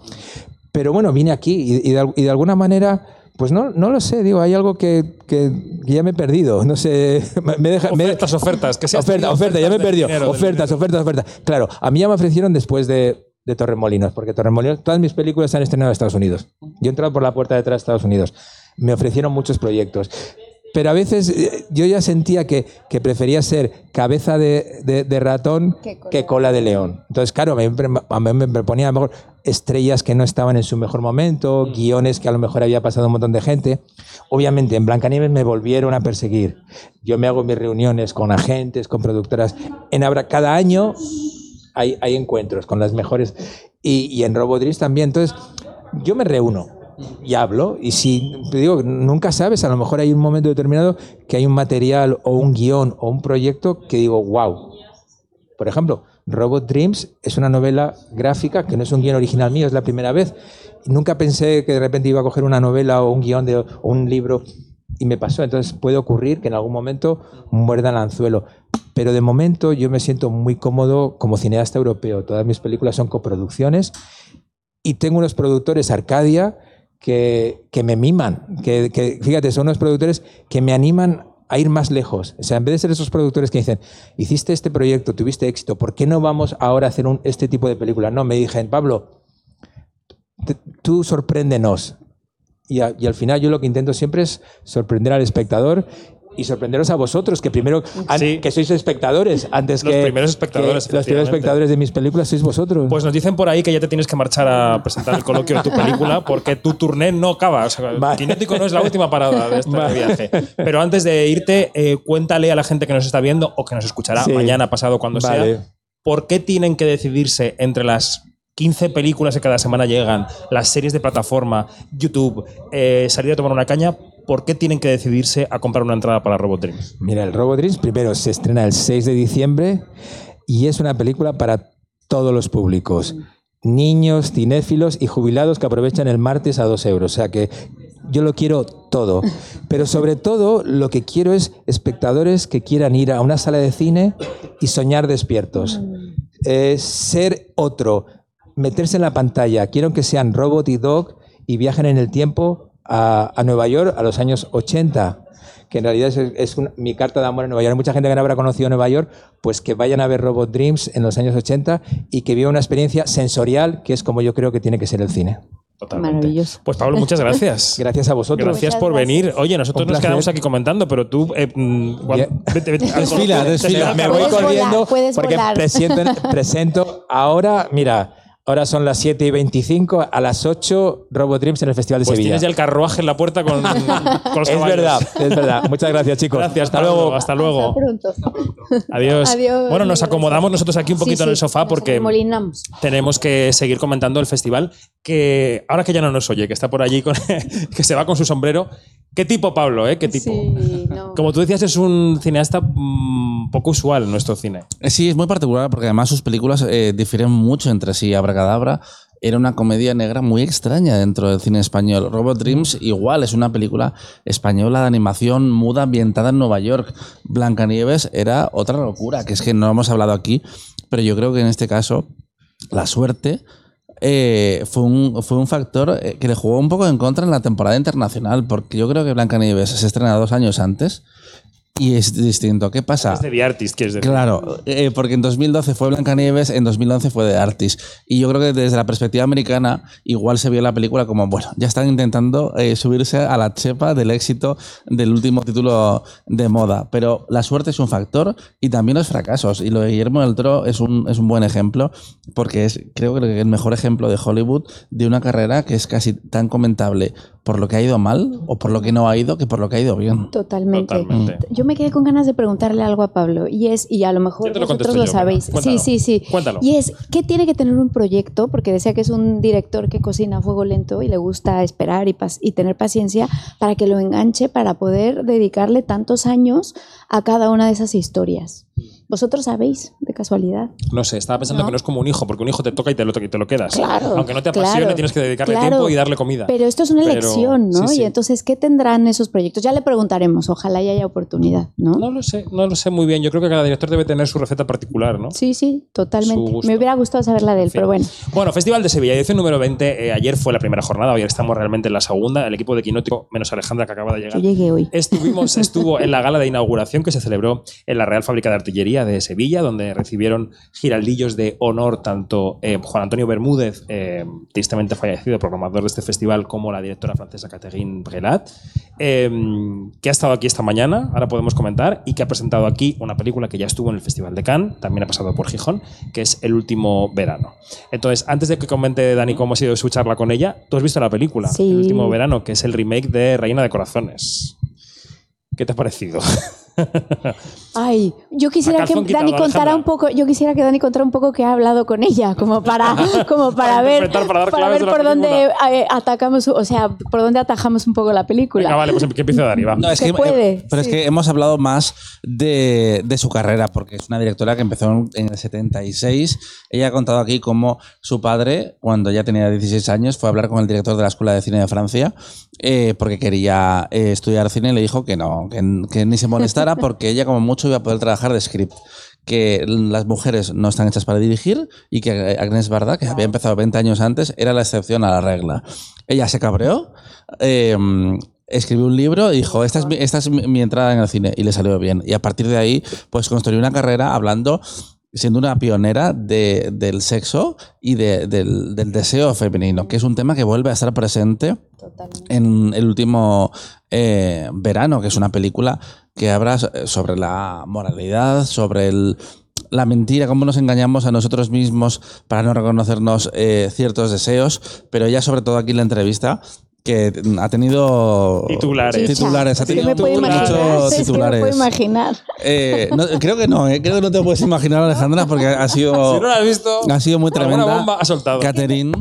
[0.72, 1.54] Pero bueno, vine aquí
[1.84, 3.06] y, y de, y de alguna manera,
[3.38, 5.52] pues no, no lo sé, digo, hay algo que, que-
[5.86, 6.64] ya me he perdido.
[6.66, 7.24] No sé,
[7.60, 7.90] me- deja...
[7.96, 8.78] me- Ofertas, ofertas.
[8.78, 10.08] Que seas oferta, oferta, ya me perdido.
[10.08, 11.26] dinero, ofertas, ofertas, ofertas.
[11.44, 15.52] Claro, a mí ya me ofrecieron después de, de Torremolinos, porque Torremolinos, todas mis películas
[15.52, 16.48] se han estrenado en Estados Unidos.
[16.62, 18.34] Yo he entrado por la puerta de atrás de Estados Unidos.
[18.78, 20.10] me ofrecieron muchos proyectos.
[20.74, 25.20] Pero a veces eh, yo ya sentía que, que prefería ser cabeza de, de- de
[25.20, 26.10] ratón Que cola.
[26.10, 27.04] que cola de león.
[27.10, 27.66] Entonces, claro, me,
[28.10, 29.12] a mí me proponía a lo mejor
[29.44, 33.06] estrellas que no estaban en su mejor momento, guiones que a lo mejor había pasado
[33.08, 33.80] un montón de gente.
[34.30, 36.58] Obviamente, en Blancanieves me volvieron a perseguir.
[37.04, 39.56] Yo me hago mis reuniones con agentes, con productoras.
[39.92, 40.96] En Abra, cada año
[41.76, 43.36] hay, hay encuentros con las mejores.
[43.82, 45.10] Y, y en Robodris también.
[45.10, 45.36] Entonces,
[46.04, 46.68] yo me reúno
[47.24, 47.78] y hablo.
[47.82, 51.54] Y si, digo, nunca sabes, a lo mejor hay un momento determinado que hay un
[51.54, 54.72] material o un guion o un proyecto que digo, wow.
[55.58, 59.68] Por ejemplo, Robot Dreams es una novela gráfica que no es un guion original mío,
[59.68, 60.34] es la primera vez.
[60.86, 63.68] Nunca pensé que de repente iba a coger una novela o un guion de, o
[63.84, 64.44] un libro
[65.00, 65.44] y me pasó.
[65.44, 68.46] Entonces puede ocurrir que en algún momento muerda el anzuelo.
[68.94, 72.24] Pero de momento yo me siento muy cómodo como cineasta europeo.
[72.24, 73.92] Todas mis películas son coproducciones
[74.84, 76.58] y tengo unos productores, Arcadia,
[77.04, 78.56] que, que me miman.
[78.64, 82.34] Que, que, fíjate, son unos productores que me animan a ir más lejos.
[82.40, 83.80] O sea, en vez de ser esos productores que dicen,
[84.18, 87.68] hiciste este proyecto, tuviste éxito, ¿por qué no vamos ahora a hacer un, este tipo
[87.68, 88.10] de película?
[88.10, 89.22] No, me dijeron, Pablo,
[90.82, 91.98] tú sorpréndenos.
[92.70, 95.86] Y, a- y al final yo lo que intento siempre es sorprender al espectador
[96.38, 97.84] y sorprenderos a vosotros, que primero,
[98.18, 98.40] Sí.
[98.40, 100.02] que sois espectadores, antes Los que...
[100.04, 102.88] primeros espectadores, que Los primeros espectadores de mis películas sois vosotros.
[102.90, 105.58] Pues nos dicen por ahí que ya te tienes que marchar a presentar el coloquio
[105.58, 107.66] de tu película porque tu turné no acaba.
[107.66, 108.18] O sea, Vale.
[108.18, 109.94] Kinético no es la última parada de este Vale.
[109.94, 110.30] viaje.
[110.58, 113.76] Pero antes de irte, eh, cuéntale a la gente que nos está viendo o que
[113.76, 114.32] nos escuchará Sí.
[114.34, 115.56] mañana, pasado, cuando Vale.
[115.58, 115.66] sea,
[116.04, 118.24] por qué tienen que decidirse entre las
[118.56, 123.52] 15 películas que cada semana llegan, las series de plataforma, YouTube, eh, salir a tomar
[123.52, 126.98] una caña, ¿por qué tienen que decidirse a comprar una entrada para Robot Dreams?
[127.00, 129.84] Mira, el Robot Dreams primero se estrena el 6 de diciembre
[130.48, 131.72] y es una película para
[132.08, 133.16] todos los públicos.
[133.64, 137.14] Niños, cinéfilos y jubilados que aprovechan el martes a 2 euros.
[137.14, 137.50] O sea que
[138.10, 139.22] yo lo quiero todo.
[139.70, 143.72] Pero sobre todo lo que quiero es espectadores que quieran ir a una sala de
[143.72, 144.16] cine
[144.60, 145.80] y soñar despiertos.
[146.46, 148.06] Eh, ser otro,
[148.56, 149.68] meterse en la pantalla.
[149.68, 153.94] Quiero que sean Robot y Dog y viajen en el tiempo a, a Nueva York
[153.98, 155.20] a los años 80
[155.70, 157.72] que en realidad es, es una- mi carta de amor a Nueva York.
[157.72, 159.10] Hay mucha gente que no habrá conocido Nueva York,
[159.42, 162.60] pues que vayan a ver Robot Dreams en los años 80 y que vivan una
[162.60, 165.40] experiencia sensorial, que es como yo creo que tiene que ser el cine.
[165.80, 166.18] Totalmente.
[166.18, 166.60] Maravilloso.
[166.64, 167.76] Pues Pablo, muchas gracias.
[167.80, 168.46] Gracias a vosotros.
[168.48, 169.08] Gracias Muchas por gracias.
[169.08, 169.34] venir.
[169.36, 171.34] Oye, nosotros Un nos quedamos aquí comentando, pero tú.
[171.36, 172.44] eh, mm, cuando- Bien.
[172.54, 173.94] vete- vete Desfila, desfila.
[173.96, 178.14] Me voy volar, corriendo puedes porque presento, presento ahora, mira,
[178.46, 182.06] ahora son las 7 y 25, a las 8 Robot Dreams en el Festival de
[182.06, 182.28] Pues Sevilla.
[182.32, 185.64] tienes ya el carruaje en la puerta con, con los Es verdad, es verdad.
[185.70, 186.40] Muchas gracias, chicos.
[186.40, 187.16] Gracias, Hasta luego.
[187.16, 187.70] Hasta luego.
[187.70, 188.14] Hasta pronto.
[188.92, 189.30] Adiós.
[189.30, 189.70] Adiós.
[189.70, 192.02] Bueno, nos acomodamos nosotros aquí un Sí, poquito en el sofá porque
[192.82, 196.70] tenemos que seguir comentando el festival que ahora que ya no nos oye, que está
[196.70, 197.14] por allí, con-
[197.76, 198.70] que se va con su sombrero.
[199.16, 199.88] ¿Qué tipo, Pablo?
[199.88, 199.98] Eh?
[200.00, 200.32] ¿Qué tipo?
[200.32, 201.14] Sí, no.
[201.14, 204.62] Como tú decías, es un cineasta mm, poco usual en nuestro cine.
[204.82, 208.14] Sí, es muy particular porque además sus películas eh, difieren mucho entre sí.
[208.14, 208.82] Abracadabra
[209.24, 212.12] era una comedia negra muy extraña dentro del cine español.
[212.12, 213.94] Robot Dreams igual es una película
[214.26, 216.94] española de animación muda ambientada en Nueva York.
[217.24, 220.42] Blancanieves era otra locura, que es que no hemos hablado aquí,
[220.90, 222.08] pero yo creo que en este caso
[222.70, 223.46] la suerte
[224.06, 227.32] eh, fue, un, fue un factor eh, que le jugó un poco en contra en
[227.32, 231.04] la temporada internacional, porque yo creo que Blancanieves se estrena dos años antes
[231.80, 232.70] y es distinto.
[232.70, 233.14] ¿Qué pasa?
[233.14, 234.10] Es de The Artist, quieres decir.
[234.10, 237.82] Claro, eh, porque en 2012 fue Blancanieves, en 2011 fue The Artist.
[238.06, 241.48] Y yo creo que desde la perspectiva americana, igual se vio la película como, bueno,
[241.58, 244.56] ya están intentando eh, subirse a la chepa del éxito
[244.86, 246.90] del último título de moda.
[246.92, 249.60] Pero la suerte es un factor y también los fracasos.
[249.60, 251.92] Y lo de Guillermo del Toro es un, es un buen ejemplo,
[252.36, 256.14] porque es, creo que el mejor ejemplo de Hollywood de una carrera que es casi
[256.14, 259.38] tan comentable por lo que ha ido mal o por lo que no ha ido
[259.38, 260.32] que por lo que ha ido bien.
[260.32, 260.96] Totalmente.
[260.96, 261.48] Totalmente.
[261.50, 264.20] Yo me quedé con ganas de preguntarle algo a Pablo y es, y a lo
[264.20, 265.50] mejor Yo lo vosotros lo yo, sabéis.
[265.62, 266.24] Sí, sí, sí.
[266.30, 266.60] Cuéntalo.
[266.62, 268.48] Y es, ¿qué tiene que tener un proyecto?
[268.48, 272.08] Porque decía que es un director que cocina a fuego lento y le gusta esperar
[272.08, 273.28] y, pas- y tener paciencia
[273.60, 276.74] para que lo enganche, para poder dedicarle tantos años
[277.10, 278.66] a cada una de esas historias.
[279.14, 280.72] ¿Vosotros sabéis, de casualidad?
[280.92, 281.68] No sé, estaba pensando ¿No?
[281.68, 283.30] que no es como un hijo, porque un hijo te toca y te lo, y
[283.30, 283.76] te lo quedas.
[283.76, 285.70] Claro, Aunque no te claro, apasione, tienes que dedicarle claro.
[285.70, 286.48] tiempo y darle comida.
[286.48, 287.88] Pero esto es una Pero- elección, ¿no?
[287.88, 288.02] sí, sí.
[288.02, 289.62] Y entonces, ¿qué tendrán esos proyectos?
[289.62, 291.92] Ya le preguntaremos, ojalá y haya oportunidad, ¿no?
[291.94, 293.22] No lo sé, no lo sé muy bien.
[293.22, 295.30] Yo creo que cada director debe tener su receta particular, ¿no?
[295.30, 296.66] Sí, sí, totalmente.
[296.68, 297.78] Me hubiera gustado saber la de él, fin.
[297.82, 298.06] pero bueno.
[298.34, 300.08] Bueno, Festival de Sevilla, edición número 20.
[300.08, 302.48] Eh, ayer fue la primera jornada, hoy estamos realmente en la segunda.
[302.48, 304.42] El equipo de Quinótico, menos Alejandra, que acaba de Yo llegar.
[304.42, 304.90] llegué hoy.
[304.92, 308.56] Estuvimos, estuvo en la gala de inauguración que se celebró en la Real Fábrica de
[308.56, 314.96] Artillería De Sevilla, donde recibieron giraldillos de honor tanto eh, Juan Antonio Bermúdez, eh, tristemente
[314.96, 318.50] fallecido, programador de este festival, como la directora francesa Catherine Brelat,
[319.00, 319.30] eh,
[320.02, 323.18] que ha estado aquí esta mañana, ahora podemos comentar, y que ha presentado aquí una
[323.18, 325.82] película que ya estuvo en el Festival de Cannes, también ha pasado por Gijón,
[326.14, 327.54] que es El último verano.
[327.92, 330.84] Entonces, antes de que comente Dani cómo ha sido su charla con ella, tú has
[330.84, 331.70] visto la película, Sí.
[331.70, 334.58] El último verano, que es el remake de Reina de Corazones.
[335.56, 336.20] ¿Qué te ha parecido?
[337.76, 341.12] Ay, yo quisiera que Dani quitado, contara un poco, yo quisiera que Dani contara un
[341.12, 342.96] poco qué ha hablado con ella, como para,
[343.28, 347.88] como para, Para ver, para ver por dónde eh, atacamos, o sea, por dónde atajamos
[347.88, 348.66] un poco la película.
[348.66, 349.76] Venga, vale, pues que empiece Dani, va.
[349.76, 350.90] No, es Se que, puede, eh, pero sí.
[350.90, 355.06] es que hemos hablado más de, de su carrera, porque es una directora que empezó
[355.14, 356.40] en, el 76.
[356.70, 360.48] Ella ha contado aquí cómo su padre, cuando ya tenía 16 años, fue a hablar
[360.48, 362.14] con el director de la Escuela de Cine de Francia,
[362.60, 366.28] eh, porque quería eh, estudiar cine y le dijo que no, que, que ni se
[366.66, 368.74] molestara, porque ella como mucho iba a poder trabajar de script.
[369.26, 373.56] Que las mujeres no están hechas para dirigir y que Agnes Barda, que había empezado
[373.56, 375.64] 20 años antes, era la excepción a la regla.
[376.08, 376.92] Ella se cabreó,
[377.40, 377.78] eh,
[378.48, 381.34] escribió un libro y dijo, esta es, mi, esta es mi, entrada en el cine
[381.38, 382.04] y le salió bien.
[382.06, 384.60] Y a partir de ahí, pues construyó una carrera hablando,
[385.14, 390.16] siendo una pionera de- del sexo y de- del, del deseo femenino, que es un
[390.16, 391.56] tema que vuelve a estar presente
[392.28, 393.52] en el último
[393.90, 395.80] eh, verano, que es una película
[396.16, 399.18] que habla so- sobre la moralidad, sobre el-
[399.70, 405.08] la mentira, cómo nos engañamos a nosotros mismos para no reconocernos eh, ciertos deseos, pero
[405.08, 406.42] ya sobre todo aquí en la entrevista
[406.84, 409.08] que ha tenido Titulares.
[409.10, 411.40] titulares, ha tenido me puedo muchos imaginar, es que me titulares.
[411.40, 412.16] puedo imaginar.
[412.44, 415.48] Eh, no, creo que no, eh, creo que no te lo puedes imaginar, Alejandra, porque
[415.48, 417.66] ha sido, Si no lo has visto, ha sido muy tremenda.
[417.78, 418.40] bomba ha soltado.
[418.42, 418.92] Catherine.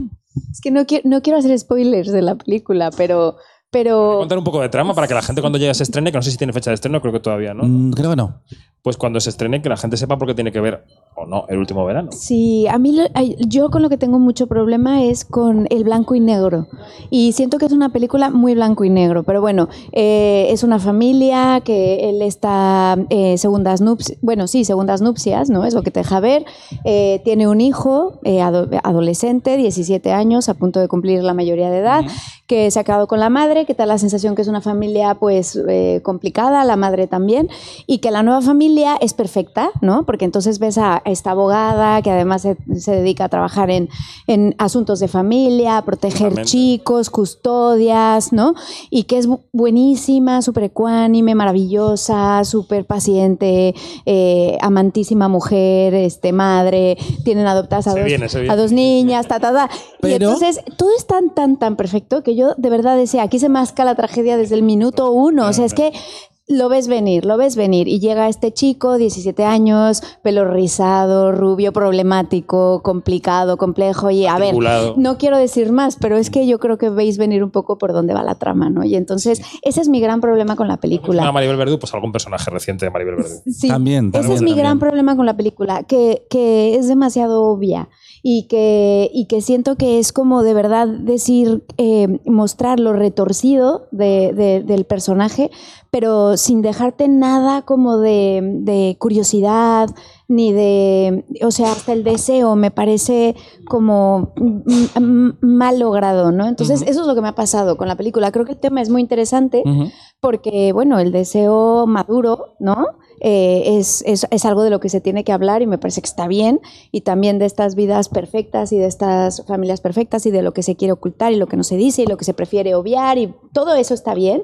[0.53, 3.37] Es que no quiero, no quiero hacer spoilers de la película, pero,
[3.72, 6.18] pero Contar un poco de trama para que la gente cuando llegue se estrene, que
[6.18, 7.64] no sé si tiene fecha de estreno, creo que todavía no.
[7.64, 8.35] mm, creo que no.
[8.82, 11.44] Pues cuando se estrene, que la gente sepa por qué tiene que ver o no
[11.48, 12.11] el último verano.
[12.11, 12.98] Sí, a mí
[13.46, 16.66] yo con lo que tengo mucho problema es con el blanco y negro.
[17.08, 19.22] Y siento que es una película muy blanco y negro.
[19.22, 25.00] Pero bueno, eh, es una familia que él está eh, segundas nupcias, bueno, sí, segundas
[25.00, 25.64] nupcias, ¿no?
[25.64, 26.44] Es lo que te deja ver.
[26.85, 31.70] Eh, tiene un hijo eh, ado- adolescente, 17 años, a punto de cumplir la mayoría
[31.70, 32.04] de edad,
[32.48, 34.61] que se ha quedado con la madre, que te da la sensación que es una
[34.61, 37.48] familia pues eh, complicada, la madre también,
[37.87, 40.05] y que la nueva familia es perfecta, ¿no?
[40.05, 43.88] Porque entonces ves a esta abogada que además se, se dedica a trabajar en,
[44.27, 46.51] en asuntos de familia, a proteger Totalmente.
[46.51, 48.55] chicos, custodias, ¿no?
[48.90, 53.75] Y que es bu- buenísima, súper ecuánime, maravillosa, súper paciente,
[54.07, 58.53] eh, amantísima mujer, este, madre, tienen adoptadas a, Se dos, viene, se viene.
[58.53, 59.70] a dos niñas, ta, ta, ta.
[60.03, 63.48] Y entonces todo es tan, tan, tan perfecto que yo de verdad decía, aquí se
[63.53, 65.47] masca la tragedia desde el minuto uno.
[65.47, 65.93] O sea, es que
[66.48, 67.88] lo ves venir, lo ves venir.
[67.88, 74.11] Y llega este chico, 17 años, pelo rizado, rubio, problemático, complicado, complejo.
[74.11, 74.55] Y a ver,
[74.96, 77.92] no quiero decir más, pero es que yo creo que veis venir un poco por
[77.92, 78.85] dónde va la trama, ¿no?
[78.85, 81.31] Y entonces, ese es mi gran problema con la A película.
[81.33, 83.35] Maribel Verdú, pues algún personaje reciente de Maribel Verdú.
[83.52, 84.59] Sí, También, ese también, es mi también.
[84.66, 87.88] gran problema con la película, que, que es demasiado obvia
[88.22, 93.88] y que, y que siento que es como de verdad decir, eh, mostrar lo retorcido
[93.90, 95.50] de- de- del personaje,
[95.92, 99.90] pero sin dejarte nada como de, de curiosidad,
[100.26, 103.37] ni de, o sea, hasta el deseo me parece
[103.68, 104.33] como
[105.42, 106.48] mal logrado, ¿no?
[106.48, 108.33] Entonces, eso es lo que me ha pasado con la película.
[108.33, 109.62] Creo que el tema es muy interesante
[110.18, 112.87] porque, bueno, el deseo maduro, ¿no?
[113.20, 116.00] Eh, es, es- es algo de lo que se tiene que hablar y me parece
[116.00, 120.31] que está bien, y también de estas vidas perfectas y de estas familias perfectas y
[120.33, 122.24] de lo que se quiere ocultar y lo que no se dice y lo que
[122.24, 124.42] se prefiere obviar y todo eso está bien,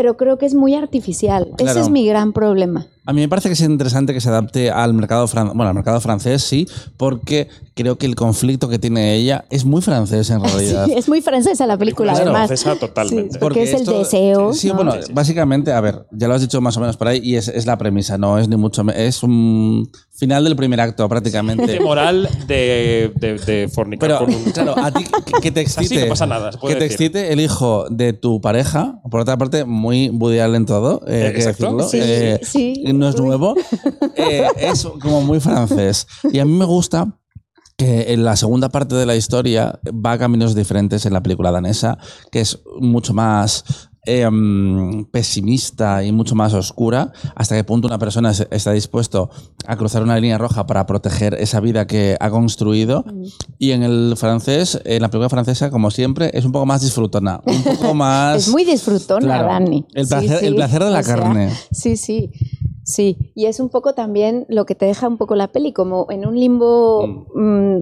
[0.00, 1.48] pero creo que es muy artificial.
[1.58, 1.72] Claro.
[1.72, 2.86] Ese es mi gran problema.
[3.04, 5.74] A mí me parece que es interesante que se adapte al mercado, fran- bueno, al
[5.74, 10.40] mercado francés, sí, porque creo que el conflicto que tiene ella es muy francés en
[10.42, 10.86] realidad.
[10.86, 12.48] Sí, es muy francesa la película, Película además.
[12.48, 13.34] francesa totalmente.
[13.34, 14.54] Sí, porque es el deseo.
[14.54, 14.74] Sí, ¿no?
[14.76, 15.12] bueno, Sí, sí.
[15.12, 17.66] básicamente, a ver, ya lo has dicho más o menos por ahí y es, es
[17.66, 21.66] la premisa, no es ni mucho me- Es un final del primer acto prácticamente.
[21.66, 24.44] Qué moral de, de, de fornicar Pero, con un...
[24.52, 26.02] claro, a ti que- que te así, excite.
[26.02, 27.06] no pasa nada, se puede que te decir.
[27.06, 31.32] excite el hijo de tu pareja, por otra parte, muy budial en todo, eh, hay
[31.32, 31.76] que Exacto.
[31.76, 31.88] decirlo.
[31.88, 32.84] Sí, eh, sí.
[32.94, 33.54] No es nuevo.
[34.16, 36.06] Eh, es como muy francés.
[36.32, 37.16] Y a mí me gusta
[37.76, 41.50] que en la segunda parte de la historia va a caminos diferentes en la película
[41.50, 41.96] danesa,
[42.30, 43.64] que es mucho más
[44.06, 49.30] eh, mm, pesimista y mucho más oscura, hasta qué punto una persona está dispuesto
[49.66, 53.04] a cruzar una línea roja para proteger esa vida que ha construido.
[53.58, 57.40] Y en el francés, en la película francesa, como siempre, es un poco más disfrutona,
[57.44, 58.36] un poco más...
[58.36, 59.48] Es muy disfrutona, Claro.
[59.48, 59.84] Dani.
[59.94, 61.52] El placer- el placer de la sea, carne.
[61.70, 62.30] sí, sí.
[62.90, 66.06] Sí, y es un poco también lo que te deja un poco la peli, como
[66.10, 67.76] en un limbo, mm,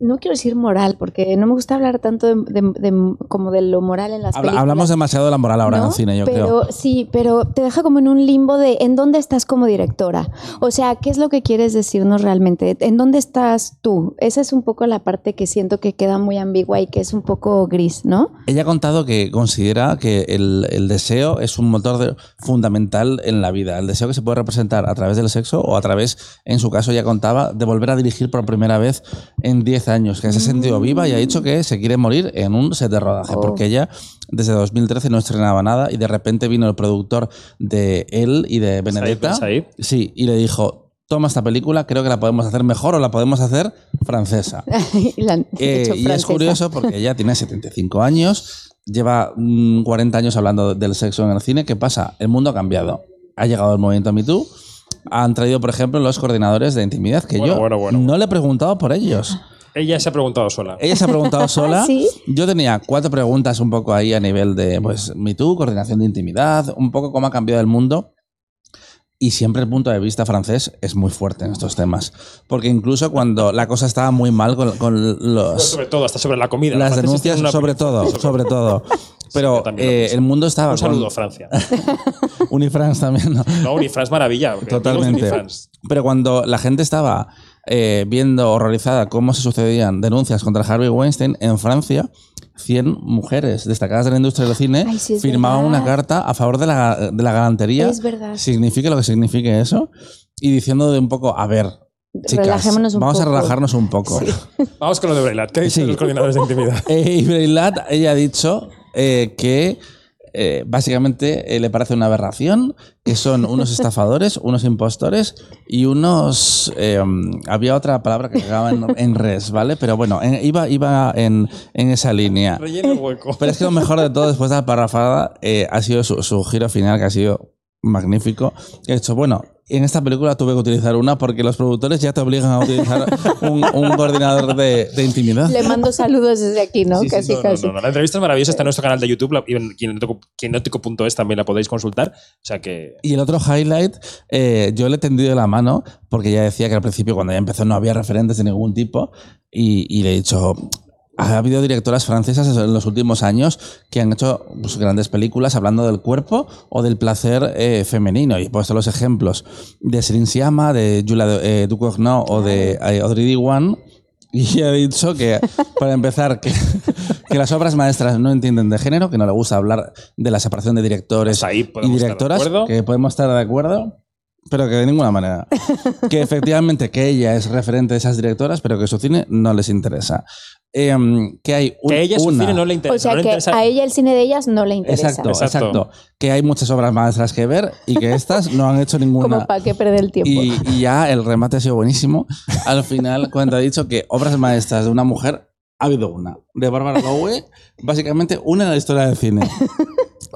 [0.00, 3.62] no quiero decir moral, porque no me gusta hablar tanto de, de- de- como de
[3.62, 4.60] lo moral en las Habla- películas.
[4.62, 5.88] hablamos demasiado de la moral ahora en ¿no?
[5.90, 6.72] el cine, yo pero, creo.
[6.72, 10.30] Sí, pero te deja como en un limbo de en dónde estás como directora.
[10.60, 12.76] O sea, ¿qué es lo que quieres decirnos realmente?
[12.80, 14.14] ¿En dónde estás tú?
[14.18, 17.12] Esa es un poco la parte que siento que queda muy ambigua y que es
[17.12, 18.30] un poco gris, ¿no?
[18.46, 23.50] Ella ha contado que considera que el, el deseo es un motor fundamental en la
[23.52, 23.78] vida.
[23.78, 26.70] El deseo que se puede representar a través del sexo o a través, en su
[26.70, 29.02] caso, ya contaba, de volver a dirigir por primera vez
[29.42, 30.20] en 10 años.
[30.20, 32.90] Que se ha sentido viva y ha dicho que se quiere morir en un set
[32.90, 33.34] de rodaje.
[33.36, 33.40] Oh.
[33.40, 33.88] Porque ella
[34.28, 38.82] desde 2013 no estrenaba nada y de repente vino el productor de él y de
[38.82, 39.34] Benedetta.
[39.34, 39.64] Said.
[39.78, 40.86] Sí, y le dijo.
[41.08, 43.72] Toma esta película, creo que la podemos hacer mejor o la podemos hacer
[44.06, 44.62] francesa.
[45.16, 46.26] Y la han Eh, y es francesa.
[46.28, 51.40] curioso porque ella tiene 75 años, lleva mm, 40 años hablando del sexo en el
[51.40, 51.64] cine.
[51.64, 52.14] ¿Qué pasa?
[52.20, 53.02] El mundo ha cambiado.
[53.36, 54.46] Ha llegado el movimiento Me Too.
[55.10, 58.24] Han traído, por ejemplo, los coordinadores de intimidad, que Bueno, yo bueno, bueno, no le
[58.24, 59.38] he preguntado por ellos.
[59.74, 60.76] Ella se ha preguntado sola.
[60.80, 61.84] Ella se ha preguntado sola.
[61.86, 62.08] ¿Sí?
[62.26, 66.06] Yo tenía cuatro preguntas un poco ahí a nivel de pues, Me Too, coordinación de
[66.06, 68.12] intimidad, un poco cómo ha cambiado el mundo.
[69.22, 72.14] Y siempre el punto de vista francés es muy fuerte en estos temas.
[72.46, 76.18] Porque incluso cuando la cosa estaba muy mal con, con Pues los, sobre todo, hasta
[76.18, 76.74] sobre la comida.
[76.76, 78.82] las denuncias una sobre todo, sobre todo.
[79.34, 81.50] Pero eh, el mundo estaba Un saludo, con Francia.
[82.50, 83.34] Unifrance también.
[83.34, 83.44] ¿no?
[83.62, 84.56] No, Unifrance maravilla.
[84.66, 85.20] Totalmente.
[85.20, 85.68] Unifrance.
[85.86, 87.28] Pero cuando la gente estaba
[87.72, 92.10] eh, viendo horrorizada cómo se sucedían denuncias contra Harvey Weinstein en Francia,
[92.56, 95.80] 100 mujeres destacadas de la industria del cine Ay, sí, es firmaban verdad.
[95.80, 97.88] una carta a favor de la, de la galantería.
[97.88, 98.36] Es verdad.
[98.36, 99.90] Signifique lo que signifique eso.
[100.40, 101.66] Y diciendo de un poco, a ver,
[102.26, 103.28] chicas, Relajémonos un vamos poco.
[103.30, 104.20] a relajarnos un poco.
[104.80, 105.50] Vamos con lo de Breilat.
[105.52, 105.88] ¿Qué dicen Sí.
[105.88, 106.82] los coordinadores de intimidad?
[106.88, 109.78] Eh, y Breilat, ella ha dicho eh, que
[110.32, 115.34] eh, básicamente eh, le parece una aberración, que son unos estafadores, unos impostores
[115.66, 116.72] y unos...
[116.76, 117.02] eh,
[117.48, 119.76] había otra palabra que acababa en, en res, ¿vale?
[119.76, 122.58] Pero bueno, en- iba, iba en, en esa línea.
[122.58, 123.36] Relleno el hueco.
[123.38, 126.22] Pero es que lo mejor de todo, después de la parrafada, eh, ha sido su,
[126.22, 128.52] su giro final, que ha sido magnífico.
[128.86, 132.20] He dicho, bueno, en esta película tuve que utilizar una porque los productores ya te
[132.20, 133.06] obligan a utilizar
[133.42, 135.48] un, un coordinador de, de intimidad.
[135.48, 136.98] Le mando saludos desde aquí, ¿no?
[137.00, 137.66] Sí, sí, casi, No, no, casi.
[137.66, 137.80] no, no.
[137.80, 141.14] La entrevista es maravillosa, está en nuestro canal de YouTube la- y en quinótico- quinótico.es
[141.14, 142.12] también la podéis consultar.
[142.16, 143.94] O sea que Y el otro highlight,
[144.28, 147.38] eh, yo le he tendido la mano porque ya decía que al principio, cuando ya
[147.38, 149.12] empezó, no había referentes de ningún tipo.
[149.52, 150.54] Y, y le he dicho.
[151.20, 153.58] Ha habido directoras francesas en los últimos años
[153.90, 158.38] que han hecho pues, grandes películas hablando del cuerpo o del placer eh, femenino.
[158.38, 159.44] Y he puesto los ejemplos
[159.80, 163.76] de Céline Sciamma, de Julia eh, Ducournau o de eh, Audrey Diwan.
[164.32, 165.40] Y he dicho que,
[165.78, 166.52] para empezar, que,
[167.28, 170.38] que las obras maestras no entienden de género, que no le gusta hablar de la
[170.38, 174.00] separación de directores Pues ahí y directoras, que podemos estar de acuerdo,
[174.48, 175.48] pero que de ninguna manera.
[176.10, 179.68] que efectivamente que ella es referente de esas directoras, pero que su cine no les
[179.68, 180.24] interesa.
[180.72, 182.94] Em, que hay un- que a ella su una- cine no le interesa.
[182.96, 185.08] O sea no le que interesa- a ella el cine de ellas no le interesa.
[185.08, 185.58] Exacto, Exacto.
[185.58, 189.22] exacto, Que hay muchas obras maestras que ver y que estas no han hecho ninguna.
[189.36, 190.30] Como para qué perder el tiempo.
[190.30, 192.26] Y, y ya el remate ha sido buenísimo.
[192.66, 195.48] Al final, cuando ha dicho que obras maestras de una mujer,
[195.80, 196.36] ha habido una.
[196.54, 197.44] De Bárbara Lowe,
[197.82, 199.48] básicamente una en la historia del cine.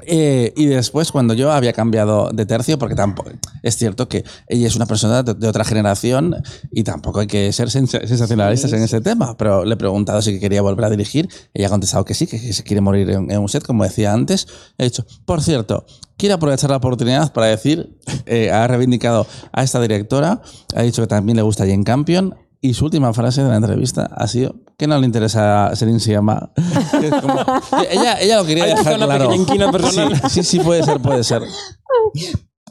[0.05, 3.31] Eh, y después, cuando yo había cambiado de tercio, porque tampoco
[3.63, 6.35] es cierto que ella es una persona de, de otra generación
[6.71, 10.39] y tampoco hay que ser sens- sensacionalistas en ese tema, pero le he preguntado si
[10.39, 11.29] quería volver a dirigir.
[11.53, 13.83] Ella ha contestado que sí, que, que se quiere morir en, en un set, como
[13.83, 14.47] decía antes.
[14.77, 15.85] He dicho, por cierto,
[16.17, 20.41] quiero aprovechar la oportunidad para decir, eh, ha reivindicado a esta directora,
[20.75, 22.35] ha dicho que también le gusta Jane Campion.
[22.61, 25.79] Y su última frase de la entrevista ha sido que no le interesa es
[27.21, 27.39] como-
[27.89, 29.25] ella, ella lo quería Hay dejar una claro.
[29.29, 30.15] pequeña inquina personal.
[30.29, 31.43] Sí, sí, sí, puede ser, puede ser.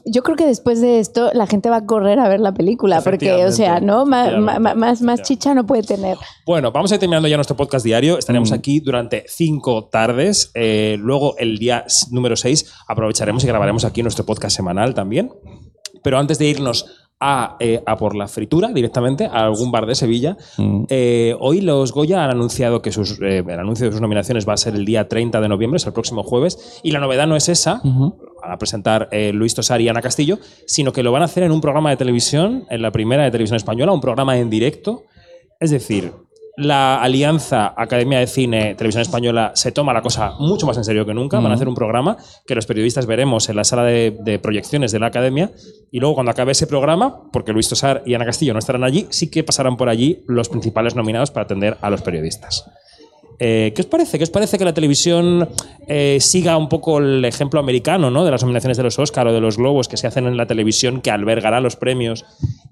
[0.07, 3.01] Yo creo que después de esto la gente va a correr a ver la película,
[3.01, 4.05] porque, o sea, ¿no?
[4.05, 6.15] Más, más chicha no puede tener.
[6.45, 8.19] Bueno, vamos a ir terminando ya nuestro podcast diario.
[8.19, 8.53] Estaremos Mm.
[8.53, 10.51] aquí durante cinco tardes.
[10.53, 15.31] Eh, luego, el día número 6, aprovecharemos y grabaremos aquí nuestro podcast semanal también.
[16.03, 16.85] Pero antes de irnos
[17.19, 20.83] a, eh, a por la fritura directamente a algún bar de Sevilla, Mm.
[20.89, 24.53] eh, hoy los Goya han anunciado que sus, eh, el anuncio de sus nominaciones va
[24.53, 26.79] a ser el día 30 de noviembre, es el próximo jueves.
[26.83, 28.17] Y la novedad no es esa, Ujú.
[28.41, 31.51] van a presentar Luis Tosar y Ana Castillo, sino que lo van a hacer en
[31.51, 35.03] un programa de televisión, en la primera de televisión española, un programa en directo.
[35.59, 36.11] Es decir,
[36.57, 41.05] la alianza Academia de Cine Televisión Española se toma la cosa mucho más en serio
[41.05, 41.39] que nunca.
[41.39, 44.91] Van a hacer un programa que los periodistas veremos en la sala de, de proyecciones
[44.91, 45.51] de la Academia.
[45.91, 49.07] Y luego, cuando acabe ese programa, porque Luis Tosar y Ana Castillo no estarán allí,
[49.09, 52.65] sí que pasarán por allí los principales nominados para atender a los periodistas.
[53.39, 54.17] Eh, ¿Qué os parece?
[54.17, 55.49] ¿Qué os parece que la televisión
[55.87, 58.23] eh, siga un poco el ejemplo americano, ¿no?
[58.23, 60.45] De las nominaciones de los Oscar o de los Globos que se hacen en la
[60.45, 62.25] televisión que albergará los premios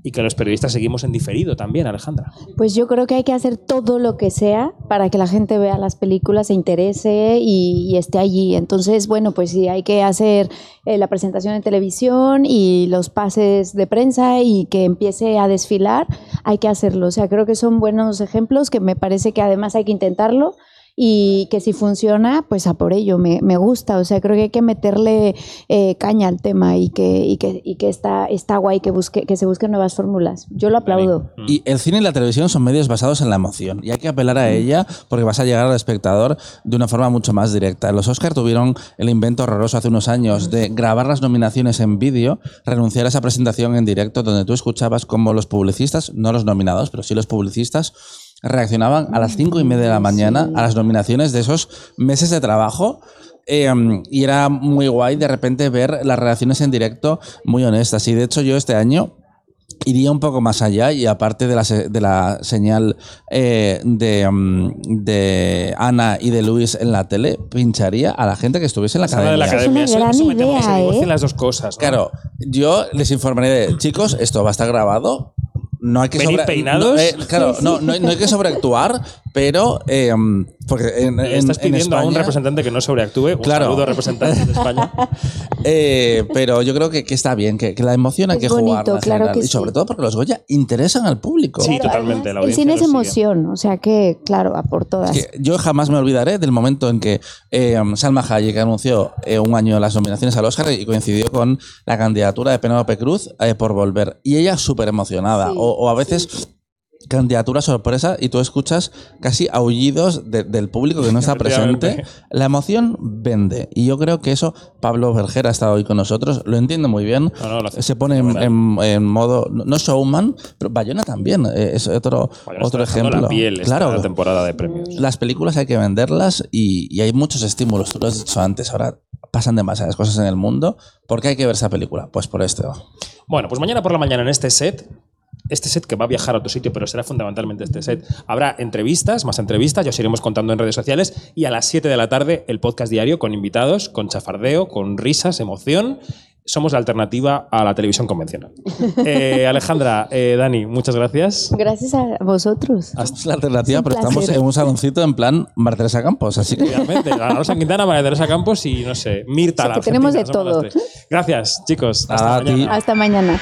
[0.04, 2.34] y que los periodistas seguimos en diferido también, Alejandra.
[2.58, 5.58] Pues yo creo que hay que hacer todo lo que sea para que la gente
[5.58, 8.56] vea las películas, se interese y, esté allí.
[8.56, 10.50] Entonces, bueno, pues sí, hay que hacer
[10.86, 16.08] eh, la presentación en televisión y los pases de prensa y que empiece a desfilar,
[16.44, 17.08] hay que hacerlo.
[17.08, 20.56] O sea, creo que son buenos ejemplos que me parece que además hay que intentarlo
[20.96, 24.44] y que si funciona, pues a por ello, me, me gusta, o sea, creo que
[24.44, 25.36] hay que meterle
[25.68, 29.26] eh, caña al tema y que, y que, y que está, está guay que, busque,
[29.26, 30.48] que se busquen nuevas fórmulas.
[30.52, 31.32] Yo lo aplaudo.
[31.48, 34.08] Y el cine y la televisión son medios basados en la emoción y hay que
[34.08, 37.92] apelar a ella porque vas a llegar al espectador de una forma mucho más directa.
[37.92, 42.40] Los Oscar tuvieron el invento horroroso hace unos años de grabar las nominaciones en vídeo,
[42.66, 46.92] renunciar a esa presentación en directo donde tú escuchabas como los publicistas, no los nominados,
[46.92, 47.94] pero sí los publicistas,
[48.44, 52.30] reaccionaban a las cinco y media de la mañana a las nominaciones de esos meses
[52.30, 53.00] de trabajo.
[53.48, 53.70] eh,
[54.10, 58.08] y era muy guay de repente ver las reacciones en directo muy honestas.
[58.08, 59.18] Y de hecho yo este año
[59.86, 62.96] iría un poco más allá y aparte de la, se- de la señal
[63.32, 68.62] eh, de, mm, de Ana y de Luis en la tele, pincharía a la gente
[68.62, 69.84] que estuviese en la Esa de la academia.
[69.84, 70.16] Es una gran
[70.54, 70.60] idea,
[70.96, 71.00] ¿eh?
[71.78, 75.34] Claro, yo les informaré de, chicos, esto va a estar grabado.
[75.86, 76.96] No hay que Venid sobre- peinados.
[76.96, 79.02] no, eh, claro, no, no, hay- no hay que sobreactuar,
[79.34, 80.14] pero eh,
[80.66, 83.34] porque en, Y en- estás en pidiendo a un representante que no sobreactúe.
[83.36, 83.66] Un Claro.
[83.66, 84.92] saludo representante de España.
[85.66, 88.60] Eh, pero yo creo que, que está bien, que, que la emoción hay Es que
[88.60, 89.74] en claro que y sobre sí.
[89.74, 91.62] todo porque los Goya interesan al público.
[91.62, 92.30] Sí, Claro, totalmente.
[92.30, 95.16] además, la el cine es emoción, o sea que, claro, a por todas.
[95.16, 97.22] Es que yo jamás me olvidaré del momento en que
[97.52, 101.98] eh, Salma Hayek anunció eh, un año las nominaciones al Oscar y coincidió con la
[101.98, 104.20] candidatura de Penélope Cruz eh, por volver.
[104.24, 105.48] Y ella súper emocionada.
[105.48, 106.50] Sí, o, o a veces
[107.10, 112.06] candidatura sorpresa y tú escuchas casi aullidos de- del público que no está presente.
[112.32, 113.68] La emoción vende.
[113.76, 117.04] Y yo creo que eso, Pablo Berger ha estado hoy con nosotros, lo entiende muy
[117.04, 117.34] bien.
[117.42, 121.46] No, no, Se pone en, en- en modo, no showman, pero Bayona también.
[121.46, 123.20] eh, es otro, Bayona otro está ejemplo.
[123.22, 124.88] la piel claro, temporada de premios.
[124.96, 127.92] las películas hay que venderlas y, y hay muchos estímulos.
[127.92, 128.98] Tú lo has dicho antes, ahora
[129.30, 130.78] pasan demasiadas cosas en el mundo.
[131.06, 132.08] ¿Por qué hay que ver esa película?
[132.14, 132.72] Pues por esto.
[133.28, 134.90] Bueno, pues mañana por la mañana en este set,
[135.50, 138.56] este set que va a viajar a otro sitio, pero será fundamentalmente este set, habrá
[138.58, 141.98] entrevistas, más entrevistas, ya os iremos contando en redes sociales, y a las 7 de
[141.98, 146.00] la tarde el podcast diario con invitados, con chafardeo, con risas, emoción.
[146.46, 148.52] Somos la alternativa a la televisión convencional.
[149.06, 151.52] Eh, Alejandra, eh, Dani, muchas gracias.
[151.58, 152.94] Gracias a vosotros.
[153.26, 156.38] La alternativa, pero estamos en un saloncito en plan Marteresa Campos.
[156.38, 159.64] Así que Realmente, la Rosa Quintana, María Teresa Campos y no sé, Mirta.
[159.64, 160.64] Sí, la que tenemos de todo.
[161.10, 162.08] Gracias, chicos.
[162.10, 162.76] Mañana.
[162.76, 163.42] Hasta mañana.